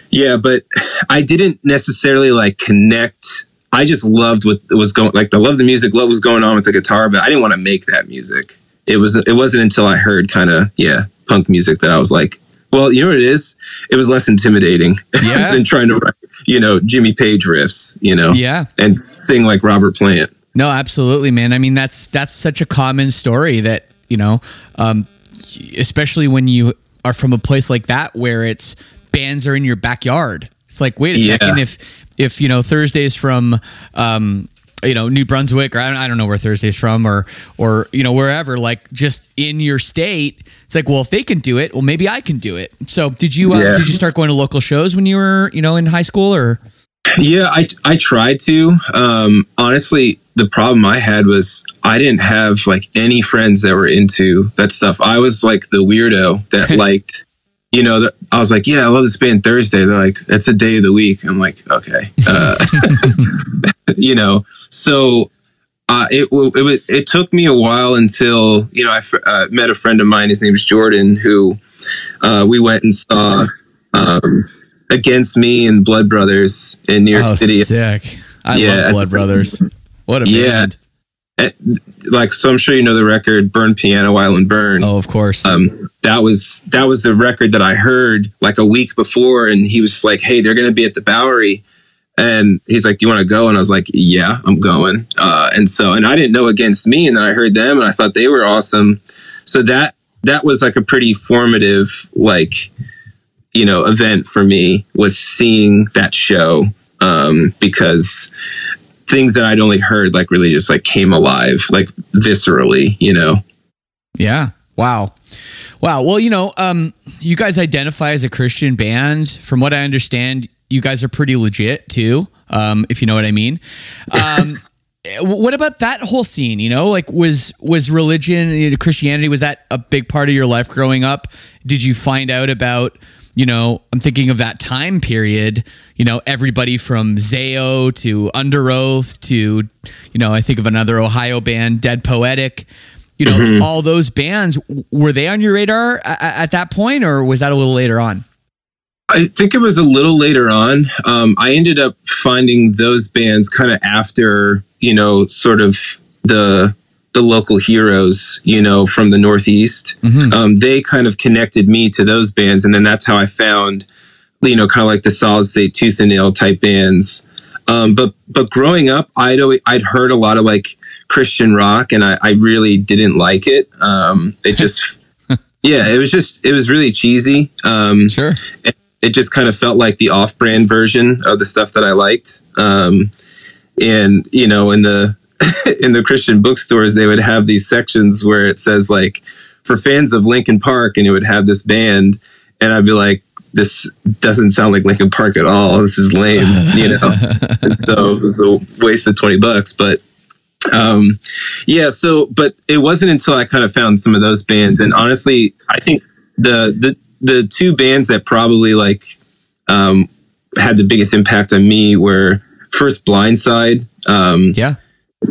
[0.10, 0.64] yeah, but
[1.10, 3.46] I didn't necessarily like connect.
[3.72, 6.56] I just loved what was going like I loved the music, what was going on
[6.56, 8.58] with the guitar, but I didn't want to make that music.
[8.88, 12.10] It was it wasn't until I heard kind of yeah punk music that I was
[12.12, 12.40] like,
[12.72, 13.56] well, you know what it is?
[13.92, 15.52] It was less intimidating Yeah.
[15.52, 16.14] than trying to write
[16.46, 18.66] you know Jimmy Page riffs, you know, Yeah.
[18.80, 20.32] and sing like Robert Plant.
[20.56, 21.54] No, absolutely, man.
[21.54, 24.42] I mean, that's that's such a common story that you know,
[24.76, 25.06] um,
[25.78, 26.74] especially when you
[27.06, 28.76] are from a place like that where it's
[29.12, 30.50] bands are in your backyard.
[30.70, 31.38] It's like, wait a Yeah.
[31.38, 31.78] second, if
[32.18, 33.60] if you know Thursday's from
[33.94, 34.50] um,
[34.84, 37.26] you know New Brunswick or I don't, I don't know where Thursday's from or
[37.58, 41.40] or you know wherever, like just in your state, it's like, well, if they can
[41.40, 42.74] do it, well, maybe I can do it.
[42.88, 43.78] So, did you uh, Yeah.
[43.78, 46.34] did you start going to local shows when you were you know in high school
[46.34, 46.60] or?
[47.18, 48.74] Yeah, I I tried to.
[48.94, 53.88] Um, honestly, the problem I had was I didn't have like any friends that were
[53.88, 55.00] into that stuff.
[55.02, 57.26] I was like the weirdo that liked,
[57.78, 59.86] you know, that I was like, yeah, I love this band Thursday.
[59.86, 61.24] They're like, that's a day of the week.
[61.24, 62.56] I'm like, okay, uh,
[63.96, 64.46] you know.
[64.72, 65.30] So
[65.88, 69.76] uh, it it it took me a while until you know I uh, met a
[69.76, 70.30] friend of mine.
[70.30, 71.60] His name is Jordan, who
[72.24, 73.46] uh, we went and saw.
[73.94, 74.50] Um,
[74.90, 77.62] Against Me and Blood Brothers in New York oh, City.
[77.66, 78.20] sick!
[78.46, 79.62] I Yeah, love Blood Brothers.
[80.06, 80.52] What a Yeah.
[80.52, 80.78] band!
[81.40, 81.52] Eh,
[82.12, 84.84] like so i'm sure you know the record burn piano island burn.
[84.84, 85.46] Oh, of course.
[85.46, 89.68] um that was that was the record that i heard like a week before and
[89.68, 91.64] he was like hey they're gonna be at the bowery.
[92.20, 93.48] And he's like do you want to go?
[93.48, 95.06] And i was like yeah i'm going.
[95.18, 97.88] Uh and so and i didn't know against me and then i heard them and
[97.88, 99.00] i thought they were awesome.
[99.46, 102.72] So that that was like a pretty formative like
[103.54, 106.66] you know event for me was seeing that show
[107.02, 108.32] um because
[109.08, 113.38] things that I'd only heard like really just like came alive, like viscerally, you know.
[114.18, 114.50] Yeah.
[114.76, 115.14] Wow.
[115.82, 116.04] Wow.
[116.04, 119.30] Well, you know, um, you guys identify as a Christian band.
[119.30, 123.26] From what I understand, you guys are pretty legit too, um, if you know what
[123.26, 123.60] I mean.
[124.12, 124.54] Um,
[125.22, 126.60] what about that whole scene?
[126.60, 130.68] You know, like was was religion, Christianity, was that a big part of your life
[130.68, 131.28] growing up?
[131.66, 132.98] Did you find out about?
[133.38, 135.64] You know, I'm thinking of that time period.
[135.96, 141.40] You know, everybody from Zao to Underoath to, you know, I think of another Ohio
[141.40, 142.66] band, Dead Poetic
[143.18, 143.64] you know, mm-hmm.
[143.64, 144.60] all those bands,
[144.92, 148.00] were they on your radar at, at, that point or was that a little later
[148.00, 148.24] on?
[149.10, 150.84] I think it was a little later on.
[151.06, 155.78] Um, I ended up finding those bands kind of after, you know, sort of
[156.24, 156.76] the
[157.14, 159.96] the local heroes, you know, from the Northeast.
[160.02, 160.34] Mm-hmm.
[160.34, 163.86] Um, they kind of connected me to those bands, and then that's how I found,
[164.42, 167.26] you know, kind of like the Solid State Tooth and Nail type bands.
[167.68, 171.92] Um, but but growing up, I'd always, I'd heard a lot of like Christian rock,
[171.92, 173.70] and I, I really didn't like it.
[173.82, 174.98] Um, it just,
[175.64, 177.52] yeah, it was just, it was really cheesy.
[177.64, 178.34] Um, sure.
[179.02, 182.42] It just kind of felt like the off-brand version of the stuff that I liked.
[182.58, 183.12] Um,
[183.80, 185.17] and you know, in the
[185.82, 189.24] in the Christian bookstores, they would have these sections where it says like
[189.64, 192.18] for fans of Linkin Park, and it would have this band,
[192.62, 193.24] and I'd be like,
[193.54, 195.80] this doesn't sound like Linkin Park at all.
[195.80, 197.12] This is lame, you know.
[197.62, 200.02] and so it was a waste of twenty bucks, but
[200.72, 201.20] um,
[201.66, 201.90] yeah.
[201.92, 205.54] So, but it wasn't until I kind of found some of those bands, and honestly,
[205.70, 206.04] I think
[206.38, 209.04] the the the two bands that probably like
[209.68, 210.10] um,
[210.58, 213.88] had the biggest impact on me were first Blindside.
[214.08, 214.76] Um, yeah.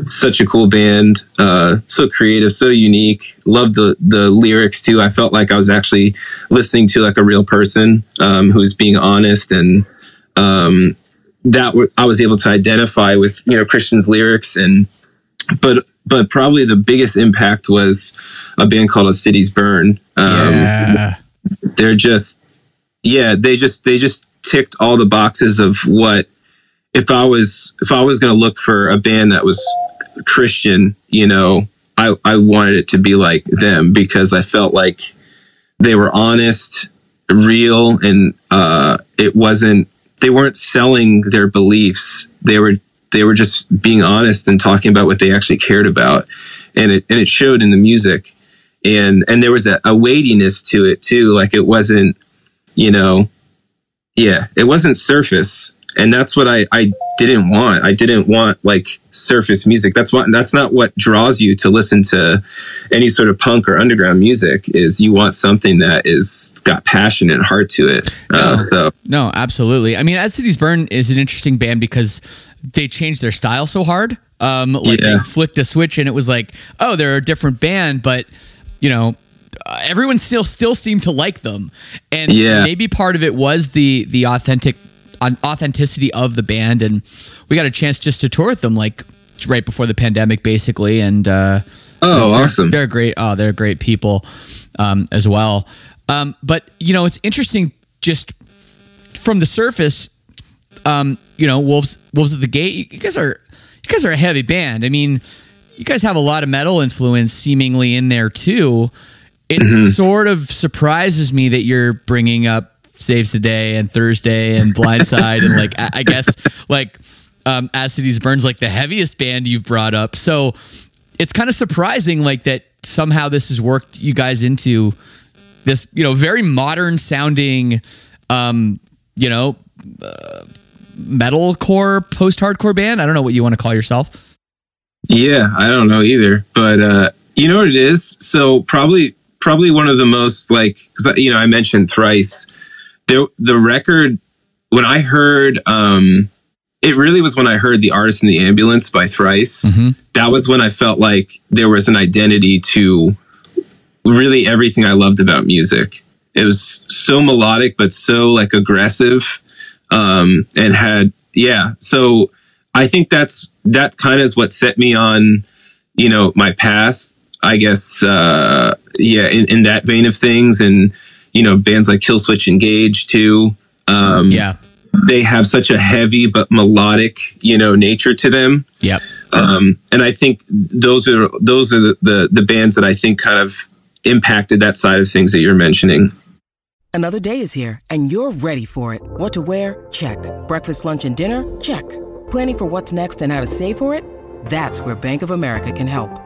[0.05, 3.37] Such a cool band, uh, so creative, so unique.
[3.47, 5.01] Loved the the lyrics too.
[5.01, 6.15] I felt like I was actually
[6.51, 9.87] listening to like a real person um, who's being honest, and
[10.35, 10.97] um,
[11.45, 14.89] that w- I was able to identify with you know Christian's lyrics and
[15.61, 18.13] but but probably the biggest impact was
[18.59, 20.01] a band called As Cities Burn.
[20.17, 21.15] Um, yeah.
[21.77, 22.41] They're just,
[23.03, 26.29] yeah, they just they just ticked all the boxes of what
[26.97, 29.63] if I was if I was going to look for a band that was
[30.25, 35.15] Christian, you know, I I wanted it to be like them because I felt like
[35.79, 36.89] they were honest,
[37.31, 39.89] real, and uh, it wasn't
[40.23, 42.29] they weren't selling their beliefs.
[42.41, 42.75] They were
[43.13, 46.25] they were just being honest and talking about what they actually cared about,
[46.75, 48.35] and it and it showed in the music,
[48.83, 51.35] and and there was a, a weightiness to it too.
[51.35, 52.17] Like it wasn't,
[52.75, 53.29] you know,
[54.17, 57.85] yeah, it wasn't surface, and that's what I I didn't want.
[57.85, 59.95] I didn't want like surface music.
[59.95, 62.43] That's what that's not what draws you to listen to
[62.93, 64.67] any sort of punk or underground music.
[64.69, 68.09] Is you want something that is got passion and heart to it.
[68.31, 69.97] Uh, so no, absolutely.
[69.97, 72.21] I mean, As Cities Burn is an interesting band because
[72.73, 74.19] they changed their style so hard.
[74.39, 75.17] Um, like yeah.
[75.17, 78.27] they flicked a switch and it was like, oh, they're a different band, but
[78.81, 79.17] you know,
[79.65, 81.73] uh, everyone still still seemed to like them,
[82.13, 82.63] and yeah.
[82.63, 84.77] maybe part of it was the the authentic
[85.23, 87.03] authenticity of the band, and
[87.49, 89.05] we got a chance just to tour with them like
[89.47, 91.61] right before the pandemic, basically, and uh,
[92.03, 92.71] oh, they're, awesome!
[92.71, 93.15] They're great.
[93.17, 94.25] Oh, they're great people
[94.79, 95.67] um, as well.
[96.09, 98.33] Um, but you know, it's interesting just
[99.15, 100.09] from the surface
[100.87, 102.93] um, you know, Wolves Wolves at the Gate.
[102.93, 103.41] You guys are
[103.85, 104.85] you guys are a heavy band.
[104.85, 105.21] I mean,
[105.77, 108.91] you guys have a lot of metal influence seemingly in there too.
[109.49, 109.91] It mm-hmm.
[109.91, 115.45] sort of surprises me that you're bringing up Saves the Day and Thursday and Blindside
[115.45, 116.35] and like I, I guess
[116.69, 116.99] like
[117.45, 120.17] um, As Cities Burns like the heaviest band you've brought up.
[120.17, 120.55] So
[121.19, 124.93] it's kind of surprising like that somehow this has worked you guys into
[125.65, 127.81] this you know very modern sounding
[128.31, 128.79] um
[129.17, 129.57] you know
[130.03, 130.45] uh,
[130.97, 133.01] metalcore post hardcore band.
[133.01, 134.39] I don't know what you want to call yourself.
[135.09, 138.17] Yeah, I don't know either, but uh, you know what it is.
[138.21, 140.79] So probably probably one of the most like
[141.17, 142.47] you know I mentioned thrice.
[143.09, 144.19] The the record
[144.71, 146.31] when I heard um,
[146.83, 149.63] it really was when I heard the artist in the ambulance by Thrice.
[149.63, 149.91] Mm-hmm.
[150.15, 153.17] That was when I felt like there was an identity to
[154.05, 156.03] really everything I loved about music.
[156.35, 159.41] It was so melodic, but so like aggressive
[159.91, 161.71] um, and had yeah.
[161.79, 162.31] So
[162.75, 165.45] I think that's that kind of is what set me on,
[165.95, 167.15] you know, my path.
[167.43, 170.93] I guess uh, yeah, in, in that vein of things, and
[171.37, 173.55] you know, bands like Killswitch Engage too.
[173.89, 174.57] Um, yeah,
[175.07, 178.65] they have such a heavy but melodic, you know, nature to them.
[178.81, 179.01] Yep.
[179.33, 183.21] Um, and I think those are those are the, the the bands that I think
[183.21, 183.69] kind of
[184.05, 186.11] impacted that side of things that you're mentioning.
[186.95, 189.03] Another day is here, and you're ready for it.
[189.03, 189.87] What to wear?
[189.91, 190.19] Check.
[190.49, 191.45] Breakfast, lunch, and dinner?
[191.61, 191.85] Check.
[192.31, 194.03] Planning for what's next and how to save for it?
[194.47, 196.26] That's where Bank of America can help.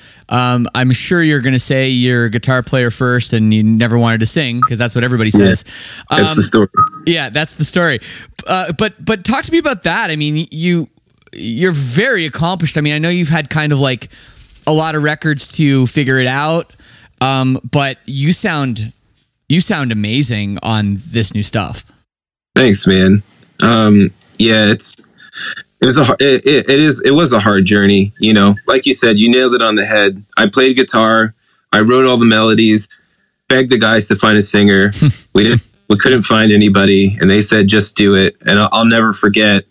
[0.31, 3.97] Um, I'm sure you're going to say you're a guitar player first and you never
[3.99, 5.65] wanted to sing because that's what everybody says.
[6.09, 6.67] That's Um, the story.
[7.05, 7.99] Yeah, that's the story.
[8.47, 10.09] Uh, but but talk to me about that.
[10.09, 10.87] I mean, you
[11.33, 12.77] you're very accomplished.
[12.77, 14.09] I mean, I know you've had kind of like
[14.65, 16.71] a lot of records to figure it out,
[17.19, 18.93] um, but you sound
[19.49, 21.83] you sound amazing on this new stuff.
[22.55, 23.21] Thanks, man.
[23.61, 24.95] Um, yeah, it's
[25.81, 28.13] it was a it, it, it is it was a hard journey.
[28.19, 30.23] You know, like you said, you nailed it on the head.
[30.37, 31.33] I played guitar.
[31.73, 33.03] I wrote all the melodies.
[33.49, 34.91] Begged the guys to find a singer.
[35.33, 35.63] we didn't.
[35.89, 38.37] We couldn't find anybody, and they said just do it.
[38.45, 39.65] And I'll, I'll never forget.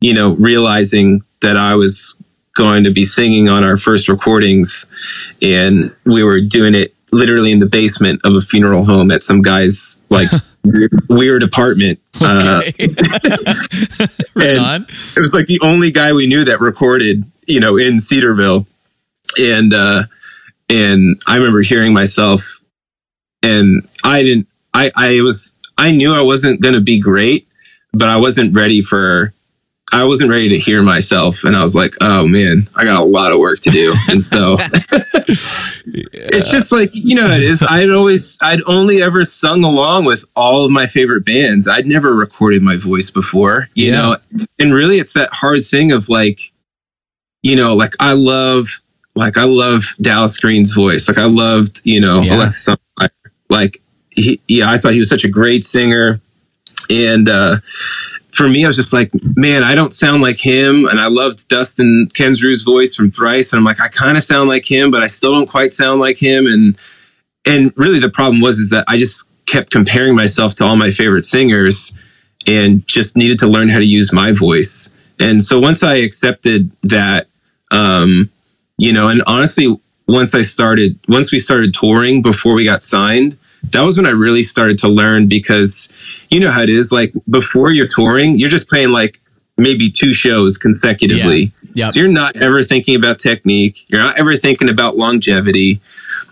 [0.00, 2.16] You know, realizing that I was
[2.56, 4.86] going to be singing on our first recordings,
[5.40, 9.42] and we were doing it literally in the basement of a funeral home at some
[9.42, 10.28] guy's like
[11.08, 11.98] weird apartment.
[12.20, 12.62] Uh,
[14.34, 14.82] right and- on.
[15.16, 18.66] it was like the only guy we knew that recorded, you know, in Cedarville.
[19.38, 20.04] And uh
[20.68, 22.60] and I remember hearing myself
[23.42, 27.48] and I didn't I I was I knew I wasn't going to be great,
[27.92, 29.32] but I wasn't ready for
[29.92, 33.04] I wasn't ready to hear myself and I was like, "Oh man, I got a
[33.04, 34.56] lot of work to do." And so
[35.84, 40.24] it's just like, you know, it is I'd always I'd only ever sung along with
[40.34, 41.68] all of my favorite bands.
[41.68, 44.00] I'd never recorded my voice before, you Yeah.
[44.00, 44.16] know.
[44.58, 46.40] And really it's that hard thing of like
[47.42, 48.68] you know, like I love
[49.14, 51.08] like I love Dallas Green's voice.
[51.08, 52.50] Like I loved, you know, Yeah.
[53.50, 53.78] Like
[54.10, 56.20] he, yeah, I thought he was such a great singer.
[56.90, 57.56] And uh
[58.32, 60.86] for me, I was just like, man, I don't sound like him.
[60.86, 63.52] And I loved Dustin Kensrue's voice from Thrice.
[63.52, 66.00] And I'm like, I kind of sound like him, but I still don't quite sound
[66.00, 66.46] like him.
[66.46, 66.78] And
[67.44, 70.90] and really the problem was is that I just kept comparing myself to all my
[70.90, 71.92] favorite singers
[72.46, 74.90] and just needed to learn how to use my voice.
[75.20, 77.26] And so once I accepted that,
[77.70, 78.30] um,
[78.78, 83.36] you know, and honestly, once I started, once we started touring before we got signed,
[83.70, 85.88] that was when I really started to learn because
[86.30, 86.92] you know how it is.
[86.92, 89.20] Like before you're touring, you're just playing like
[89.56, 91.40] maybe two shows consecutively.
[91.74, 91.84] Yeah.
[91.86, 91.90] Yep.
[91.90, 93.84] So you're not ever thinking about technique.
[93.88, 95.80] You're not ever thinking about longevity.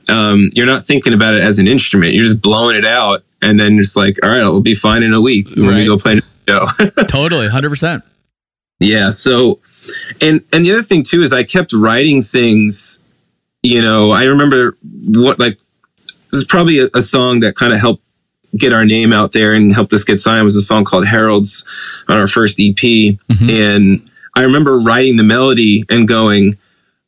[0.09, 2.12] Um, you're not thinking about it as an instrument.
[2.14, 5.14] You're just blowing it out, and then just like, all right, it'll be fine in
[5.14, 5.77] a week when Right.
[5.77, 6.66] we go play a show.
[7.09, 8.03] totally, hundred percent.
[8.81, 9.11] Yeah.
[9.11, 9.61] So,
[10.21, 12.99] and and the other thing too is I kept writing things.
[13.62, 14.77] You know, I remember
[15.09, 15.59] what like
[16.31, 18.03] this is probably a, a song that kind of helped
[18.57, 21.64] get our name out there and helped us get signed was a song called Heralds
[22.09, 22.75] on our first EP.
[22.75, 23.51] Mm-hmm.
[23.51, 26.57] And I remember writing the melody and going,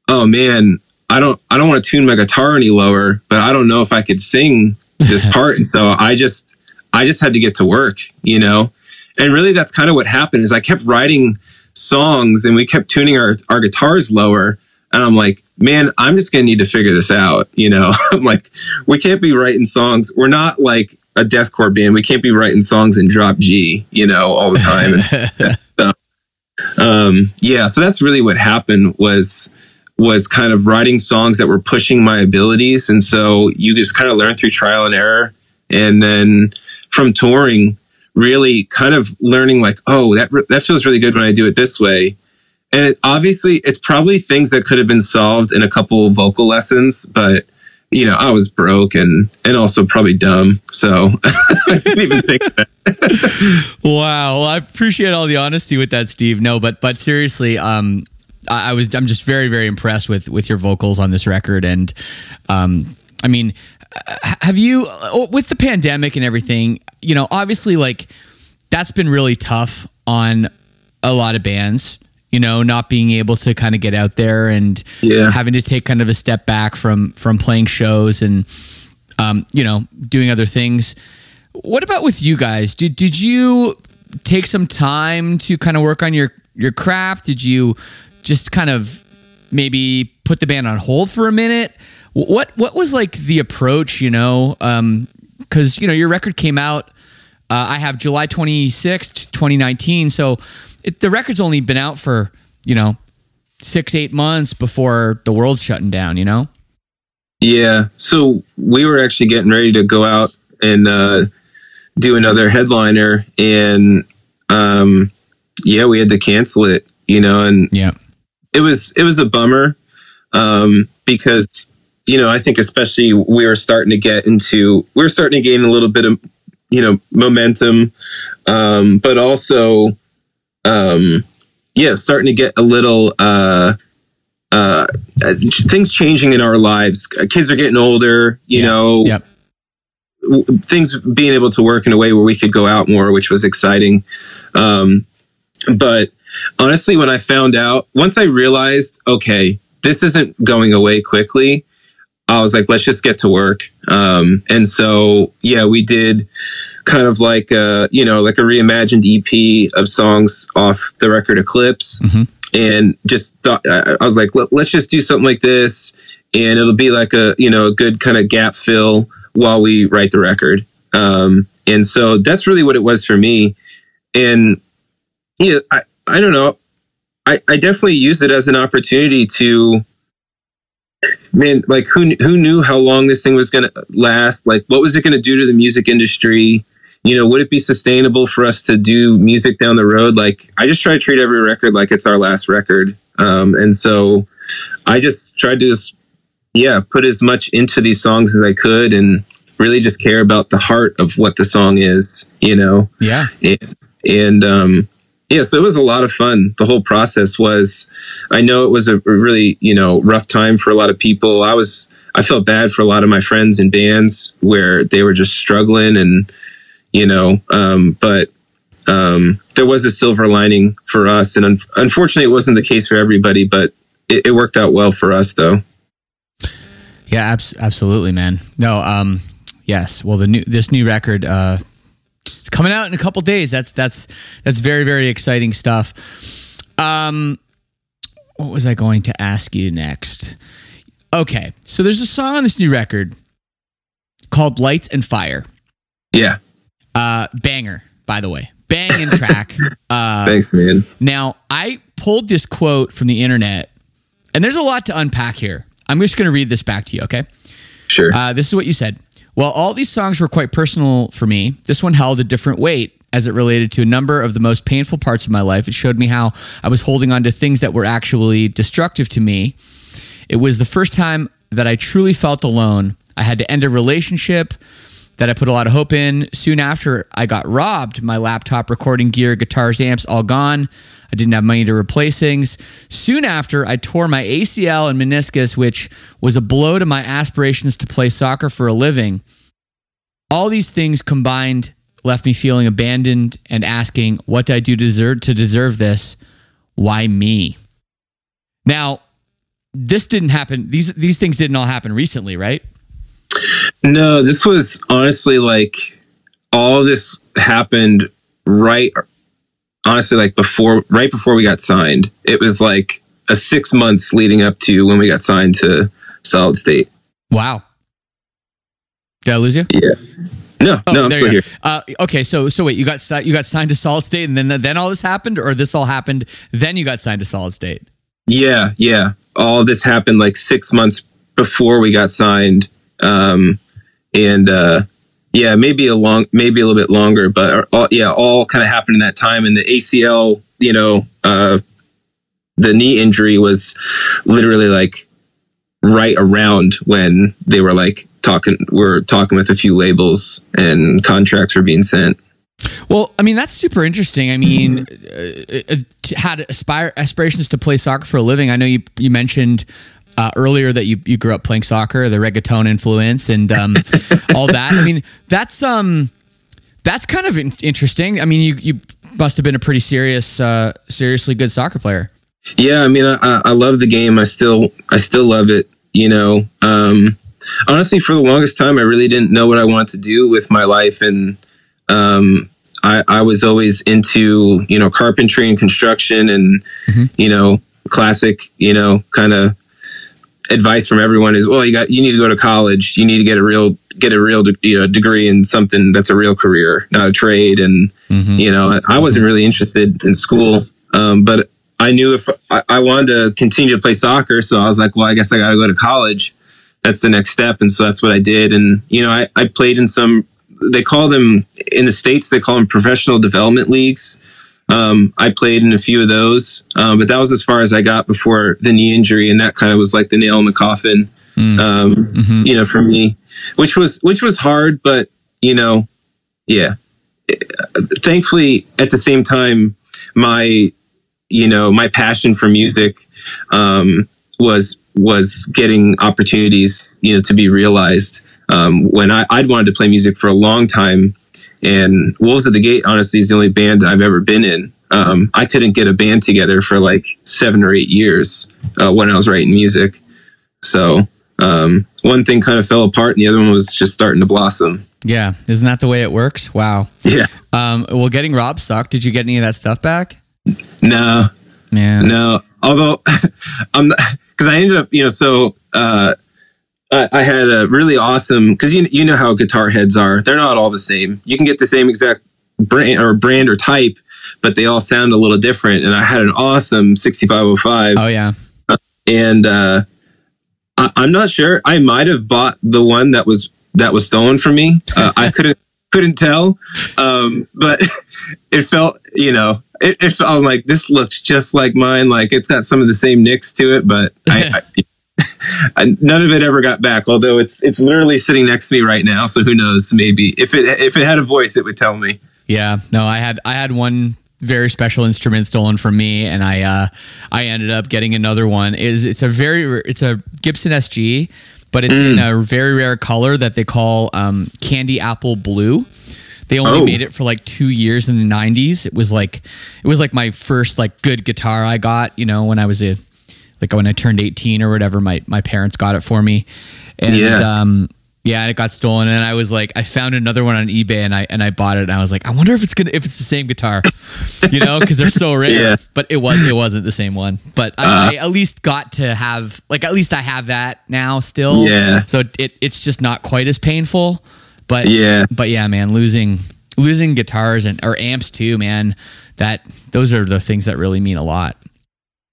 [0.08, 0.78] "Oh man,
[1.10, 3.82] I don't I don't want to tune my guitar any lower, but I don't know
[3.82, 6.54] if I could sing this part." and so I just
[6.92, 8.70] I just had to get to work, you know.
[9.18, 11.34] And really that's kind of what happened is I kept writing
[11.74, 14.58] songs and we kept tuning our our guitars lower
[14.92, 17.48] and I'm like, man, I'm just gonna need to figure this out.
[17.54, 18.50] You know, I'm like,
[18.86, 20.12] we can't be writing songs.
[20.16, 21.94] We're not like a deathcore band.
[21.94, 25.00] We can't be writing songs in drop G, you know, all the time.
[25.78, 25.92] So,
[26.82, 29.48] um, yeah, so that's really what happened was
[29.98, 34.10] was kind of writing songs that were pushing my abilities, and so you just kind
[34.10, 35.32] of learn through trial and error,
[35.70, 36.52] and then
[36.90, 37.78] from touring,
[38.14, 41.56] really kind of learning like, oh, that that feels really good when I do it
[41.56, 42.16] this way.
[42.72, 46.46] And it, obviously, it's probably things that could have been solved in a couple vocal
[46.46, 47.44] lessons, but
[47.90, 52.42] you know, I was broke and and also probably dumb, so I didn't even think
[52.56, 52.68] that.
[53.84, 54.40] Wow.
[54.40, 56.40] Well, I appreciate all the honesty with that, Steve.
[56.40, 58.04] No, but but seriously, um,
[58.48, 61.64] I, I was I'm just very very impressed with with your vocals on this record,
[61.64, 61.92] and
[62.48, 63.54] um, I mean,
[64.40, 66.80] have you uh, with the pandemic and everything?
[67.02, 68.08] You know, obviously, like
[68.70, 70.48] that's been really tough on
[71.02, 71.98] a lot of bands.
[72.32, 75.30] You know, not being able to kind of get out there and Yeah.
[75.30, 78.46] having to take kind of a step back from from playing shows and
[79.18, 80.94] um, you know doing other things.
[81.52, 82.74] What about with you guys?
[82.74, 83.76] Did did you
[84.24, 87.26] take some time to kind of work on your your craft?
[87.26, 87.76] Did you
[88.22, 89.04] just kind of
[89.50, 91.76] maybe put the band on hold for a minute?
[92.14, 94.00] What what was like the approach?
[94.00, 94.56] You know,
[95.38, 96.88] because you know your record came out.
[97.50, 100.08] Uh, I have July twenty sixth, twenty nineteen.
[100.08, 100.38] So
[100.82, 102.30] it, the record's only been out for
[102.64, 102.96] you know
[103.60, 106.16] six eight months before the world's shutting down.
[106.16, 106.48] You know.
[107.40, 107.86] Yeah.
[107.96, 110.30] So we were actually getting ready to go out
[110.62, 111.22] and uh,
[111.98, 114.04] do another headliner, and
[114.48, 115.10] um,
[115.64, 116.86] yeah, we had to cancel it.
[117.08, 117.92] You know, and Yeah.
[118.54, 119.76] it was it was a bummer
[120.32, 121.66] um, because
[122.06, 125.48] you know I think especially we were starting to get into we were starting to
[125.48, 126.20] gain a little bit of
[126.70, 127.92] you know momentum,
[128.46, 129.88] um, but also
[130.64, 131.24] um,
[131.74, 133.74] yeah, starting to get a little uh,
[134.52, 134.86] uh,
[135.18, 137.06] things changing in our lives.
[137.06, 138.66] Kids are getting older, you Yeah.
[138.66, 139.04] know.
[139.06, 139.26] Yep.
[140.22, 143.10] w- Things being able to work in a way where we could go out more,
[143.12, 144.04] which was exciting.
[144.54, 145.04] Um,
[145.76, 146.10] but
[146.58, 151.64] honestly, when I found out, once I realized, okay, this isn't going away quickly,
[152.38, 153.70] I was like, let's just get to work.
[153.88, 156.28] Um, and so, yeah, we did
[156.84, 161.38] kind of like a, you know, like a reimagined EP of songs off the record
[161.38, 162.00] Eclipse.
[162.00, 162.28] Mhm.
[162.54, 165.92] And just thought, I I was like, Let, let's just do something like this.
[166.34, 169.84] And it'll be like a, you know, a good kind of gap fill while we
[169.84, 170.64] write the record.
[170.94, 173.56] Um, and so that's really what it was for me.
[174.14, 174.60] And,
[175.38, 176.58] yeah, I, I don't know.
[177.26, 179.84] I, I definitely used it as an opportunity to,
[181.32, 184.46] man, like who who knew how long this thing was going to last?
[184.46, 186.64] Like, what was it going to do to the music industry?
[187.04, 190.14] You know, would it be sustainable for us to do music down the road?
[190.14, 193.76] Like, I just try to treat every record like it's our last record, um, and
[193.76, 194.26] so
[194.86, 195.96] I just tried to just,
[196.54, 199.24] yeah, put as much into these songs as I could, and
[199.58, 202.24] really just care about the heart of what the song is.
[202.40, 203.26] You know, Yeah.
[203.42, 203.76] and,
[204.06, 204.88] and um,
[205.32, 206.54] yeah, so it was a lot of fun.
[206.58, 207.86] The whole process was,
[208.30, 211.42] I know it was a really you know rough time for a lot of people.
[211.42, 215.02] I was I felt bad for a lot of my friends and bands where they
[215.02, 216.30] were just struggling, and
[216.92, 218.30] you know, um, but
[218.86, 222.88] um, there was a silver lining for us, and un- unfortunately, it wasn't the case
[222.88, 223.72] for everybody, but
[224.08, 225.62] it, it worked out well for us, though.
[227.06, 228.40] Yeah, abs- absolutely, man.
[228.58, 229.20] No, um,
[229.64, 230.04] yes.
[230.04, 231.58] Well, the new this new record, uh,
[232.26, 233.50] it's coming out in a couple days.
[233.50, 234.06] That's that's
[234.44, 235.92] that's very very exciting stuff.
[236.78, 237.38] Um,
[238.36, 240.36] what was I going to ask you next?
[241.14, 243.14] Okay, so there's a song on this new record
[244.30, 245.44] called "Lights and Fire."
[246.14, 246.38] Yeah,
[246.94, 249.54] Uh, banger, by the way, banging track.
[249.88, 250.86] Uh, thanks, man.
[251.00, 253.70] now, I pulled this quote from the internet,
[254.34, 255.66] and there's a lot to unpack here.
[255.88, 257.24] I'm just going to read this back to you, okay?
[257.88, 258.12] Sure.
[258.14, 258.98] Uh, this is what you said.
[259.34, 263.00] While all these songs were quite personal for me, this one held a different weight
[263.12, 265.68] as it related to a number of the most painful parts of my life.
[265.68, 269.20] It showed me how I was holding on to things that were actually destructive to
[269.20, 269.54] me.
[270.28, 272.96] It was the first time that I truly felt alone.
[273.16, 274.54] I had to end a relationship
[275.18, 276.28] that I put a lot of hope in.
[276.32, 278.02] Soon after, I got robbed.
[278.02, 280.68] My laptop, recording gear, guitars, amps, all gone.
[281.12, 282.56] I didn't have money to replace things.
[282.88, 285.90] Soon after, I tore my ACL and meniscus, which
[286.20, 289.22] was a blow to my aspirations to play soccer for a living.
[290.30, 295.20] All these things combined left me feeling abandoned and asking, what did I do deserve,
[295.20, 296.16] to deserve this?
[296.74, 297.58] Why me?
[298.64, 299.00] Now,
[299.74, 300.70] this didn't happen.
[300.70, 302.62] These these things didn't all happen recently, right?
[303.82, 305.76] No, this was honestly like
[306.52, 308.04] all this happened
[308.46, 308.92] right
[309.86, 312.10] honestly like before right before we got signed.
[312.24, 315.90] It was like a 6 months leading up to when we got signed to
[316.22, 316.88] Solid State.
[317.30, 317.62] Wow.
[319.24, 319.66] Did I lose you?
[319.72, 319.94] Yeah.
[320.60, 321.42] No, Oh, no, I'm still here.
[321.62, 324.60] Uh, okay, so so wait, you got you got signed to Solid State, and then
[324.60, 327.82] then all this happened, or this all happened, then you got signed to Solid State.
[328.28, 329.12] Yeah, yeah.
[329.34, 331.02] All this happened like 6 months
[331.34, 332.68] before we got signed.
[333.02, 333.58] Um
[334.14, 334.82] and uh
[335.32, 338.68] yeah, maybe a long maybe a little bit longer, but all, yeah, all kind of
[338.68, 341.58] happened in that time and the ACL, you know, uh
[342.56, 343.74] the knee injury was
[344.24, 345.06] literally like
[345.82, 351.56] right around when they were like talking we're talking with a few labels and contracts
[351.56, 352.18] were being sent
[352.88, 354.30] Well, I mean that's super interesting.
[354.30, 355.76] I mean, uh, uh,
[356.16, 358.50] had aspire aspirations to play soccer for a living.
[358.50, 359.64] I know you you mentioned
[360.16, 363.76] uh, earlier that you you grew up playing soccer, the reggaeton influence, and um,
[364.34, 364.72] all that.
[364.72, 366.10] I mean, that's um
[366.84, 368.20] that's kind of in- interesting.
[368.20, 368.80] I mean, you you
[369.18, 372.10] must have been a pretty serious, uh, seriously good soccer player.
[372.56, 376.08] yeah i mean I, I love the game i still i still love it you
[376.08, 377.16] know um
[377.68, 380.50] honestly for the longest time i really didn't know what i wanted to do with
[380.50, 381.36] my life and
[381.88, 382.50] um
[382.82, 386.64] i i was always into you know carpentry and construction and
[387.16, 387.60] you know
[387.90, 389.54] classic you know kind of
[390.52, 392.96] advice from everyone is well you got you need to go to college.
[392.96, 395.92] You need to get a real get a real de- you know degree in something
[395.92, 397.58] that's a real career not a trade.
[397.58, 397.90] And
[398.38, 400.64] you know i wasn't really interested in school.
[400.94, 401.48] Um, but
[401.80, 404.94] i knew if I, I wanted to continue to play soccer so i was like
[404.94, 406.34] well i guess i gotta go to college.
[406.82, 407.60] That's the next step.
[407.60, 408.52] And so that's what i did.
[408.52, 410.26] And you know i, I played in some
[410.72, 414.20] they call them in the states they call them professional development leagues.
[414.72, 417.72] Um, I played in a few of those, um, but that was as far as
[417.72, 420.46] I got before the knee injury, and that kind of was like the nail in
[420.46, 421.60] the coffin, Mm.
[421.60, 422.46] um, Mhm.
[422.46, 423.16] you know, for me,
[423.56, 425.08] which was which was hard, but
[425.42, 425.86] you know,
[426.46, 426.74] yeah.
[428.02, 429.76] Thankfully, at the same time,
[430.14, 430.72] my
[431.30, 432.96] you know my passion for music
[433.50, 434.08] um,
[434.38, 438.20] was was getting opportunities, you know, to be realized.
[438.48, 441.14] Um, when I, I'd wanted to play music for a long time,
[441.62, 444.72] and Wolves at the Gate, honestly, is the only band I've ever been in.
[444.90, 449.10] Um, I couldn't get a band together for like seven or eight years uh, when
[449.10, 449.98] I was writing music.
[450.62, 451.08] So
[451.38, 454.26] um, one thing kind of fell apart, and the other one was just starting to
[454.26, 454.84] blossom.
[455.02, 456.52] Yeah, isn't that the way it works?
[456.52, 456.88] Wow.
[457.02, 457.26] Yeah.
[457.52, 458.90] Um, well, getting Rob sucked.
[458.90, 460.16] Did you get any of that stuff back?
[460.82, 461.28] No,
[461.72, 462.06] Man.
[462.06, 463.00] No, although
[463.74, 466.14] I'm because I ended up, you know, so uh,
[466.92, 470.36] I, I had a really awesome because you you know how guitar heads are; they're
[470.36, 471.20] not all the same.
[471.24, 472.20] You can get the same exact
[472.58, 473.96] brand or brand or type,
[474.42, 475.84] but they all sound a little different.
[475.84, 478.32] And I had an awesome 6505, Oh yeah.
[479.06, 479.82] and uh,
[480.76, 481.62] I, I'm not sure.
[481.64, 484.80] I might have bought the one that was that was stolen from me.
[484.96, 485.58] Uh, I couldn't
[485.92, 486.58] couldn't tell,
[486.98, 487.80] um, but
[488.52, 492.10] it felt you know it, it felt like this looks just like mine.
[492.10, 494.12] Like it's got some of the same nicks to it, but.
[494.28, 494.82] I I,
[496.00, 497.08] none of it ever got back.
[497.08, 499.92] Although it's it's literally sitting next to me right now, so who knows?
[499.92, 502.18] Maybe if it if it had a voice, it would tell me.
[502.46, 506.62] Yeah, no, I had I had one very special instrument stolen from me, and I
[506.62, 506.86] uh,
[507.30, 508.74] I ended up getting another one.
[508.74, 511.30] Is it's a very it's a Gibson SG,
[511.70, 515.84] but it's in a very rare color that they call um, candy apple blue.
[516.48, 516.84] They only Oh.
[516.84, 518.84] made it for like two years in the '90s.
[518.84, 519.36] It was like
[519.82, 522.18] it was like my first like good guitar I got.
[522.18, 522.96] You know, when I was a
[523.62, 526.44] like when I turned 18 or whatever, my my parents got it for me,
[526.98, 527.36] and Yeah.
[527.36, 527.88] um,
[528.24, 529.08] yeah, and it got stolen.
[529.08, 531.76] And I was like, I found another one on eBay, and I and I bought
[531.76, 531.82] it.
[531.84, 533.82] And I was like, I wonder if it's gonna if it's the same guitar,
[534.50, 535.50] you know, because they're so rare.
[535.62, 535.76] Yeah.
[535.94, 537.38] But it was it wasn't the same one.
[537.54, 541.18] But I, I at least got to have like at least I have that now
[541.20, 541.66] still.
[541.66, 542.04] Yeah.
[542.04, 544.22] So it it's just not quite as painful.
[544.68, 545.26] But Yeah.
[545.30, 546.38] but yeah, man, losing
[546.76, 548.94] losing guitars and or amps too, man.
[549.38, 551.56] That those are the things that really mean a lot.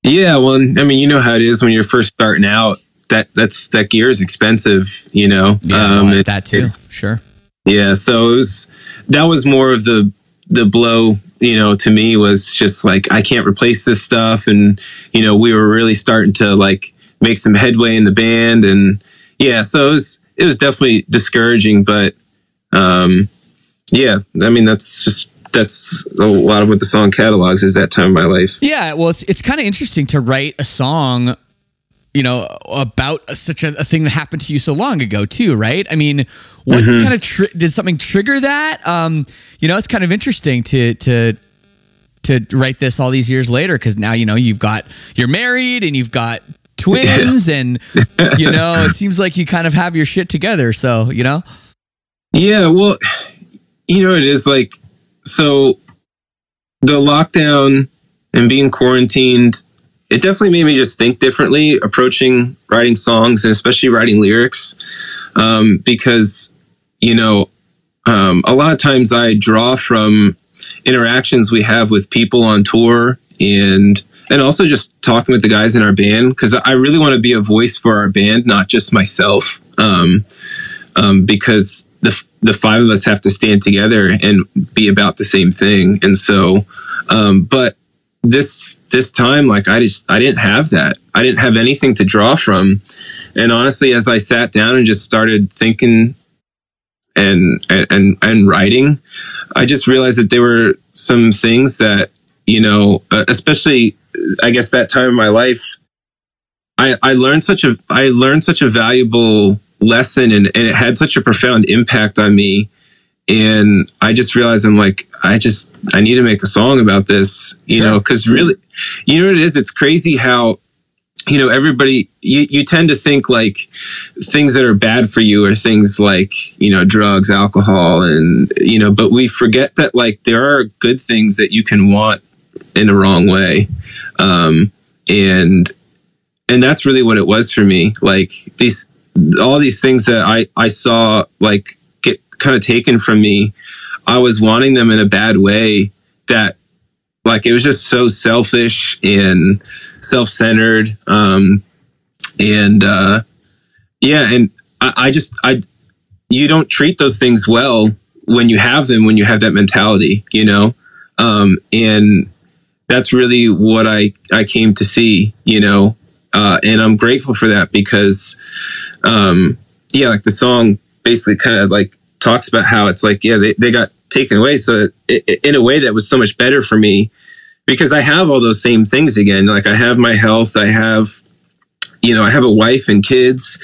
[0.09, 2.77] Yeah, well, I mean, you know how it is when you're first starting out.
[3.09, 5.59] That that's that gear is expensive, you know.
[5.63, 6.69] Yeah, Um, it- that too.
[6.89, 7.21] Sure.
[7.65, 8.67] Yeah, so it was
[9.07, 10.11] that was more of the
[10.49, 14.79] the blow, you know, to me was just like I can't replace this stuff, and
[15.13, 19.03] you know, we were really starting to like make some headway in the band, and
[19.39, 22.15] yeah, so it was it was definitely discouraging, but
[22.71, 23.27] um,
[23.91, 27.91] yeah, I mean, that's just that's a lot of what the song catalogs is that
[27.91, 28.57] time of my life.
[28.61, 31.35] Yeah, well, it's it's kind of interesting to write a song,
[32.13, 35.55] you know, about such a, a thing that happened to you so long ago, too,
[35.55, 35.85] right?
[35.91, 36.25] I mean,
[36.65, 38.87] what kind of tri- did something trigger that?
[38.87, 39.25] Um,
[39.59, 41.33] you know, it's kind of interesting to to
[42.23, 44.85] to write this all these years later because now you know you've got
[45.15, 46.41] you're married and you've got
[46.77, 47.79] twins and
[48.37, 50.73] you know it seems like you kind of have your shit together.
[50.73, 51.43] So you know,
[52.33, 52.97] Yeah, well,
[53.87, 54.73] you know, it is like
[55.29, 55.79] so
[56.81, 57.87] the lockdown
[58.33, 59.63] and being quarantined,
[60.09, 64.75] it definitely made me just think differently approaching writing songs and especially writing lyrics.
[65.35, 66.51] Um, because,
[66.99, 67.49] you know,
[68.07, 70.35] um, a lot of times I draw from
[70.85, 74.01] interactions we have with people on tour and
[74.31, 77.19] and also just talking with the guys in our band because I really want to
[77.19, 79.59] be a voice for our band, not just myself.
[79.79, 80.23] Um,
[80.95, 85.23] um, because the the five of us have to stand together and be about the
[85.23, 85.99] same thing.
[86.01, 86.65] And so,
[87.09, 87.75] um, but
[88.23, 90.97] this this time, like I just I didn't have that.
[91.13, 92.81] I didn't have anything to draw from.
[93.35, 96.15] And honestly, as I sat down and just started thinking
[97.15, 98.99] and and and writing,
[99.55, 102.11] I just realized that there were some things that
[102.45, 103.95] you know, uh, especially
[104.43, 105.77] I guess that time in my life,
[106.77, 110.97] I I learned such a I learned such a valuable lesson and, and it had
[110.97, 112.69] such a profound impact on me.
[113.29, 117.05] And i just realized i'm like i just i need to make a song about
[117.05, 117.85] this you Sure.
[117.91, 118.55] know because really
[119.05, 119.55] you know what it is?
[119.55, 120.57] It's crazy how
[121.27, 123.57] you know everybody you, you tend to think like
[124.23, 128.79] things that are bad for you are things like you know drugs alcohol and you
[128.79, 132.21] know but we forget that like there are good things that you can want
[132.75, 133.67] in the wrong way.
[134.17, 134.71] Um
[135.09, 135.69] and
[136.47, 137.93] and that's really what it was for me.
[138.01, 138.89] Like these
[139.41, 143.53] all these things that i i saw like get kind of taken from me
[144.07, 145.91] i was wanting them in a bad way
[146.27, 146.55] that
[147.25, 149.61] like it was just so selfish and
[150.01, 151.63] self-centered um
[152.39, 153.21] and uh
[154.01, 154.49] yeah and
[154.81, 155.61] i, I just i
[156.29, 157.89] you don't treat those things well
[158.29, 160.75] when you have them, when you have that mentality, you know,
[161.17, 162.29] um, and
[162.87, 165.95] that's really what I I came to see, you know,
[166.33, 168.37] uh, and I'm grateful for that because,
[169.03, 169.57] um,
[169.93, 173.53] yeah, like the song basically kind of like talks about how it's like, yeah, they,
[173.53, 174.57] they got taken away.
[174.57, 177.09] So it, in a way that was so much better for me
[177.65, 179.45] because I have all those same things again.
[179.45, 181.21] Like I have my health, I have,
[182.01, 183.59] you know, I have a wife and kids.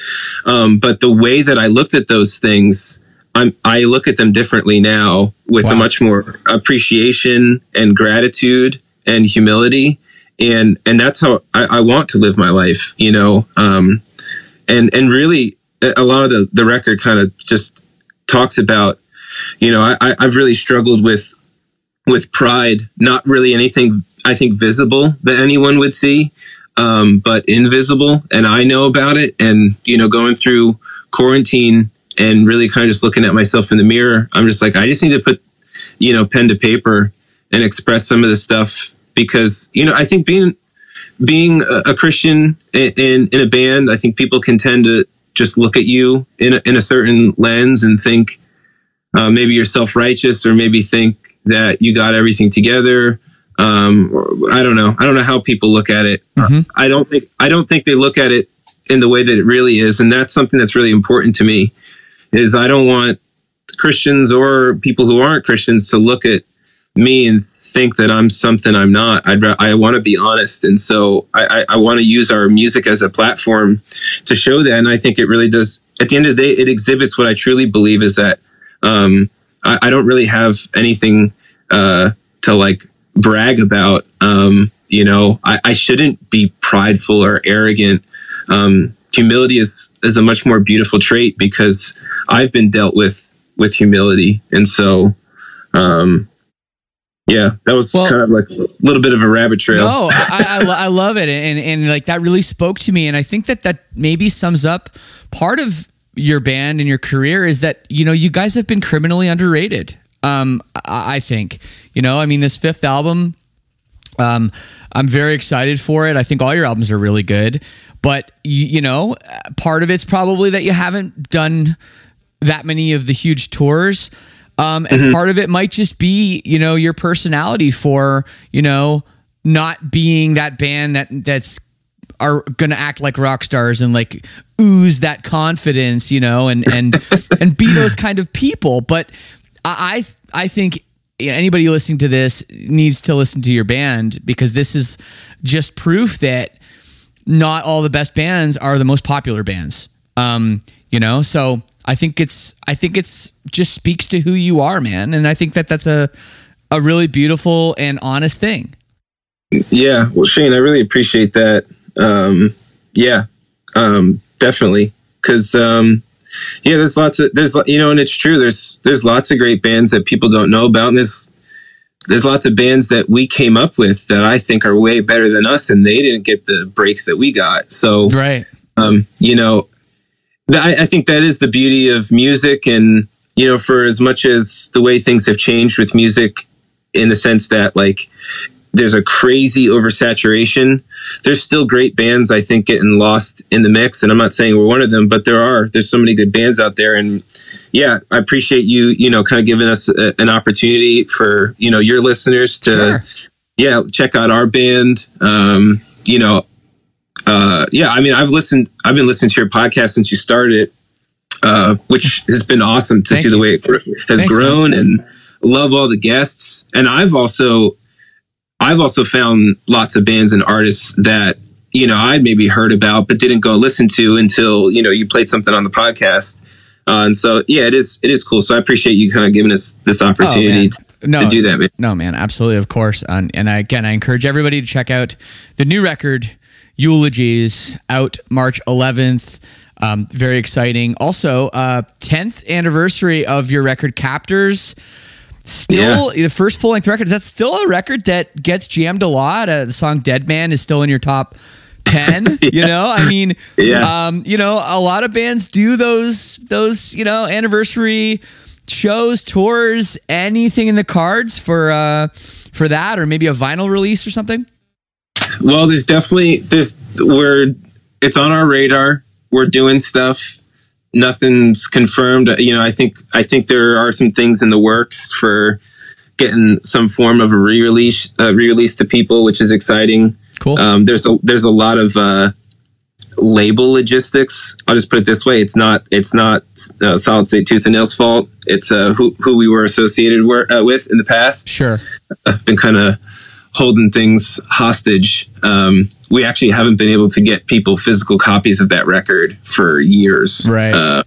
[0.46, 3.04] Um, but the way that I looked at those things,
[3.34, 5.72] I'm, I look at them differently now with wow.
[5.72, 10.00] a much more appreciation and gratitude and humility.
[10.40, 13.48] And, and that's how I, I want to live my life, you know?
[13.56, 14.02] Um,
[14.68, 15.58] and, and really
[15.96, 17.82] a lot of the, the record kind of just
[18.28, 19.00] talks about,
[19.60, 21.34] you know, I, I've really struggled with
[22.08, 26.32] with pride, not really anything I think visible that anyone would see,
[26.78, 28.24] um, but invisible.
[28.32, 29.36] And I know about it.
[29.40, 30.78] And, you know, going through
[31.12, 34.76] quarantine and really kind of just looking at myself in the mirror, I'm just like,
[34.76, 35.44] I just need to put,
[36.00, 37.12] you know, pen to paper
[37.52, 40.54] and express some of the stuff because, you know, I think being,
[41.24, 45.78] being a Christian in, in a band, I think people can tend to just look
[45.78, 48.40] at you in a, in a certain lens and think
[49.16, 53.20] uh, maybe you're self righteous or maybe think that you got everything together.
[53.58, 54.12] Um,
[54.52, 54.96] I don't know.
[55.00, 56.24] I don't know how people look at it.
[56.36, 56.70] Mm-hmm.
[56.76, 58.50] I don't think I don't think they look at it
[58.90, 61.72] in the way that it really is, and that's something that's really important to me.
[62.34, 63.20] Is I don't want
[63.78, 66.44] Christians or people who aren't Christians to look at
[66.96, 69.28] me and think that I'm something I'm not.
[69.28, 72.48] I'd I want to be honest, and so I, I, I want to use our
[72.48, 73.82] music as a platform
[74.26, 74.72] to show that.
[74.72, 75.82] And I think it really does.
[76.02, 78.40] At the end of the day, it exhibits what I truly believe is that
[78.82, 79.30] um,
[79.64, 81.34] I, I don't really have anything
[81.70, 84.08] uh, to like brag about.
[84.22, 88.06] Um, you know, I, I, shouldn't be prideful or arrogant.
[88.50, 91.96] Um, humility is is a much more beautiful trait because
[92.30, 95.16] I've been dealt with with humility, and so
[95.74, 96.30] um,
[97.28, 99.86] yeah, that was well, kind of like a little bit of a rabbit trail.
[99.86, 103.18] No, I, I, I, love it, and and like that really spoke to me, and
[103.18, 104.90] I think that that maybe sums up
[105.32, 108.80] part of your band and your career is that you know you guys have been
[108.80, 109.98] criminally underrated.
[110.22, 111.60] Um, I, I think
[111.96, 113.34] you know, I mean, this fifth album,
[114.20, 114.52] um,
[114.94, 116.18] I'm very excited for it.
[116.18, 117.64] I think all your albums are really good,
[118.04, 119.16] but you, you know,
[119.58, 121.76] part of it's probably that you haven't done
[122.42, 124.12] that many of the huge tours.
[124.58, 125.12] Um, and mm-hmm.
[125.12, 129.04] part of it might just be, you know, your personality for, you know,
[129.44, 131.60] not being that band that that's
[132.20, 134.26] are going to act like rock stars and like
[134.60, 136.96] ooze that confidence, you know, and and
[137.42, 138.82] and be those kind of people.
[138.82, 139.10] But
[139.66, 140.84] I I think
[141.20, 144.98] anybody listening to this needs to listen to your band because this is
[145.44, 146.58] just proof that
[147.26, 149.90] not all the best bands are the most popular bands.
[150.18, 154.60] Um, you know, so I think it's I think it's just speaks to who you
[154.60, 156.10] are, man, and I think that that's a
[156.72, 158.74] a really beautiful and honest thing.
[159.70, 161.66] Yeah, well, Shane, I really appreciate that.
[161.98, 162.56] Um,
[162.94, 163.24] yeah,
[163.76, 166.02] um, definitely, because um,
[166.64, 168.40] yeah, there's lots of there's you know, and it's true.
[168.40, 171.32] There's there's lots of great bands that people don't know about, and there's
[172.08, 175.30] there's lots of bands that we came up with that I think are way better
[175.30, 177.70] than us, and they didn't get the breaks that we got.
[177.70, 179.68] So right, um, you know,
[180.54, 184.26] I, I think that is the beauty of music, and you know, for as much
[184.26, 186.46] as the way things have changed with music,
[186.94, 188.10] in the sense that like
[188.76, 190.84] there's a crazy oversaturation.
[191.24, 194.04] There's still great bands, I think, getting lost in the mix.
[194.04, 195.70] And I'm not saying we're one of them, but there are.
[195.70, 196.94] There's so many good bands out there.
[196.94, 197.24] And
[197.72, 201.72] yeah, I appreciate you, you know, kind of giving us a, an opportunity for, you
[201.72, 203.30] know, your listeners to, sure.
[203.56, 205.08] yeah, check out our band.
[205.22, 206.46] Um, you know,
[207.28, 210.72] uh, yeah, I mean, I've listened, I've been listening to your podcast since you started,
[211.44, 213.36] uh, which has been awesome to Thank see you.
[213.36, 213.66] the way it
[214.08, 214.80] has Thanks, grown man.
[214.80, 215.06] and
[215.42, 216.66] love all the guests.
[216.74, 217.78] And I've also,
[218.60, 221.38] I've also found lots of bands and artists that
[221.72, 225.08] you know I'd maybe heard about but didn't go listen to until you know you
[225.08, 226.42] played something on the podcast.
[226.88, 228.42] Uh, and so yeah, it is it is cool.
[228.42, 231.42] So I appreciate you kind of giving us this opportunity oh, to, no, to, do
[231.44, 231.70] that, man.
[231.78, 233.04] No, man, absolutely, of course.
[233.08, 235.16] And, and I, again, I encourage everybody to check out
[235.58, 236.30] the new record,
[236.76, 239.40] Eulogies, out March 11th.
[239.82, 240.96] Um, very exciting.
[241.00, 244.76] Also, uh, 10th anniversary of your record, Captors
[245.48, 246.24] still yeah.
[246.24, 247.08] the first full length record.
[247.08, 249.50] That's still a record that gets jammed a lot.
[249.50, 251.36] Uh, the song "Dead Man" is still in your top
[251.84, 252.26] ten.
[252.42, 252.50] yeah.
[252.52, 254.08] You know, I mean, yeah.
[254.08, 258.22] um, you know, a lot of bands do those those you know anniversary
[258.68, 262.08] shows, tours, anything in the cards for uh
[262.54, 264.46] for that, or maybe a vinyl release or something.
[265.42, 267.54] Well, there's definitely there's we're
[268.02, 269.04] it's on our radar.
[269.32, 270.40] We're doing stuff
[270.96, 272.30] nothing's confirmed.
[272.40, 275.60] You know, I think I think there are some things in the works for
[276.18, 280.16] getting some form of a re-release uh, re-release to people, which is exciting.
[280.40, 280.58] Cool.
[280.58, 282.32] Um, there's a there's a lot of uh,
[283.18, 284.56] label logistics.
[284.68, 286.44] I'll just put it this way: it's not it's not
[286.82, 288.30] uh, Solid State Tooth and Nail's fault.
[288.48, 291.50] It's uh, who who we were associated were, uh, with in the past.
[291.50, 291.78] Sure.
[292.26, 292.98] I've been kind of
[293.56, 295.30] holding things hostage.
[295.42, 299.80] Um, we actually haven't been able to get people physical copies of that record for
[299.80, 300.46] years.
[300.48, 300.74] Right.
[300.74, 301.04] Uh,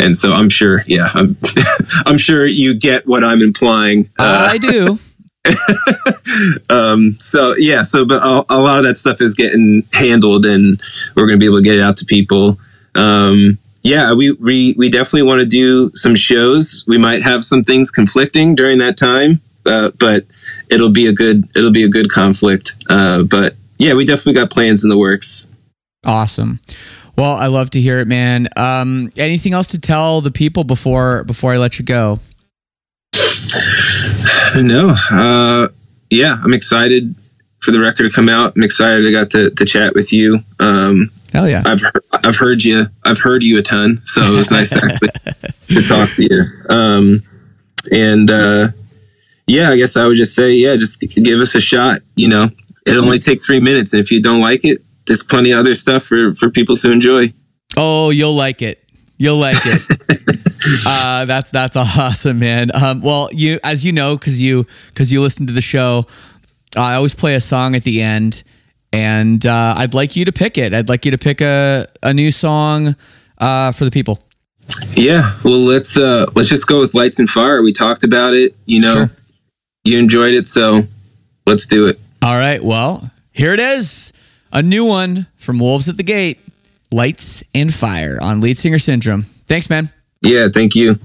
[0.00, 1.36] and so I'm sure, yeah, I'm,
[2.06, 4.06] I'm sure you get what I'm implying.
[4.18, 4.98] Uh, I do.
[6.70, 10.80] um, so yeah, so but a, a, lot of that stuff is getting handled, and
[11.14, 12.58] we're going to be able to get it out to people.
[12.94, 16.84] Um, yeah, we we we definitely want to do some shows.
[16.86, 20.24] We might have some things conflicting during that time, uh, but
[20.70, 22.76] it'll be a good it'll be a good conflict.
[22.88, 25.48] Uh, but yeah, we definitely got plans in the works.
[26.04, 26.60] Awesome.
[27.16, 28.48] Well, I love to hear it, man.
[28.56, 32.18] Um, anything else to tell the people before before I let you go?
[34.54, 34.94] No.
[35.10, 35.68] Uh,
[36.10, 37.14] yeah, I'm excited
[37.60, 38.54] for the record to come out.
[38.56, 40.40] I'm excited I got to, to chat with you.
[40.58, 41.62] Um, Hell yeah!
[41.64, 42.86] I've heard, I've heard you.
[43.04, 45.10] I've heard you a ton, so it was nice to actually
[45.80, 46.44] to talk to you.
[46.68, 47.22] Um,
[47.92, 48.68] and uh,
[49.50, 52.00] yeah, I guess I would just say, yeah, just give us a shot.
[52.14, 52.50] You know,
[52.86, 55.74] it'll only take three minutes, and if you don't like it, there's plenty of other
[55.74, 57.32] stuff for for people to enjoy.
[57.76, 58.82] Oh, you'll like it.
[59.18, 59.82] You'll like it.
[60.86, 62.70] uh, that's that's awesome, man.
[62.72, 66.06] Um, well, you as you know, because you because you listen to the show,
[66.76, 68.44] I always play a song at the end,
[68.92, 70.72] and uh, I'd like you to pick it.
[70.72, 72.94] I'd like you to pick a a new song
[73.38, 74.22] uh, for the people.
[74.92, 77.62] Yeah, well, let's uh, let's just go with Lights and Fire.
[77.62, 78.54] We talked about it.
[78.66, 79.10] You know, sure.
[79.84, 80.82] You enjoyed it, so
[81.46, 81.98] let's do it.
[82.22, 82.62] All right.
[82.62, 84.12] Well, here it is,
[84.52, 86.40] a new one from Wolves at the Gate.
[86.92, 89.22] Lights and Fire on Lead Singer Syndrome.
[89.22, 89.90] Thanks, man.
[90.22, 90.98] Yeah, thank you.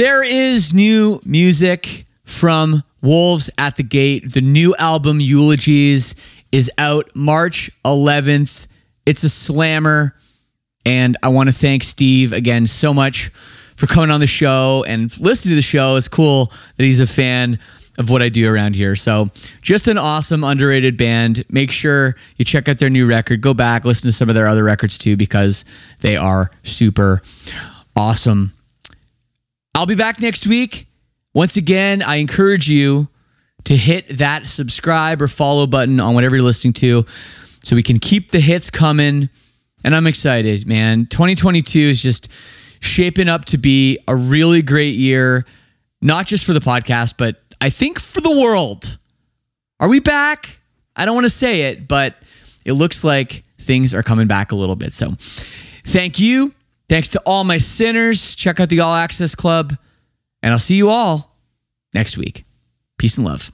[0.00, 4.32] There is new music from Wolves at the Gate.
[4.32, 6.14] The new album, Eulogies,
[6.50, 8.66] is out March 11th.
[9.04, 10.16] It's a slammer.
[10.86, 13.28] And I want to thank Steve again so much
[13.76, 15.96] for coming on the show and listening to the show.
[15.96, 16.46] It's cool
[16.78, 17.58] that he's a fan
[17.98, 18.96] of what I do around here.
[18.96, 19.28] So,
[19.60, 21.44] just an awesome, underrated band.
[21.50, 23.42] Make sure you check out their new record.
[23.42, 25.66] Go back, listen to some of their other records too, because
[26.00, 27.20] they are super
[27.94, 28.54] awesome.
[29.80, 30.88] I'll be back next week.
[31.32, 33.08] Once again, I encourage you
[33.64, 37.06] to hit that subscribe or follow button on whatever you're listening to
[37.64, 39.30] so we can keep the hits coming.
[39.82, 41.06] And I'm excited, man.
[41.06, 42.28] 2022 is just
[42.80, 45.46] shaping up to be a really great year,
[46.02, 48.98] not just for the podcast, but I think for the world.
[49.80, 50.58] Are we back?
[50.94, 52.16] I don't want to say it, but
[52.66, 54.92] it looks like things are coming back a little bit.
[54.92, 55.14] So
[55.86, 56.52] thank you.
[56.90, 58.34] Thanks to all my sinners.
[58.34, 59.78] Check out the All Access Club,
[60.42, 61.36] and I'll see you all
[61.94, 62.44] next week.
[62.98, 63.52] Peace and love.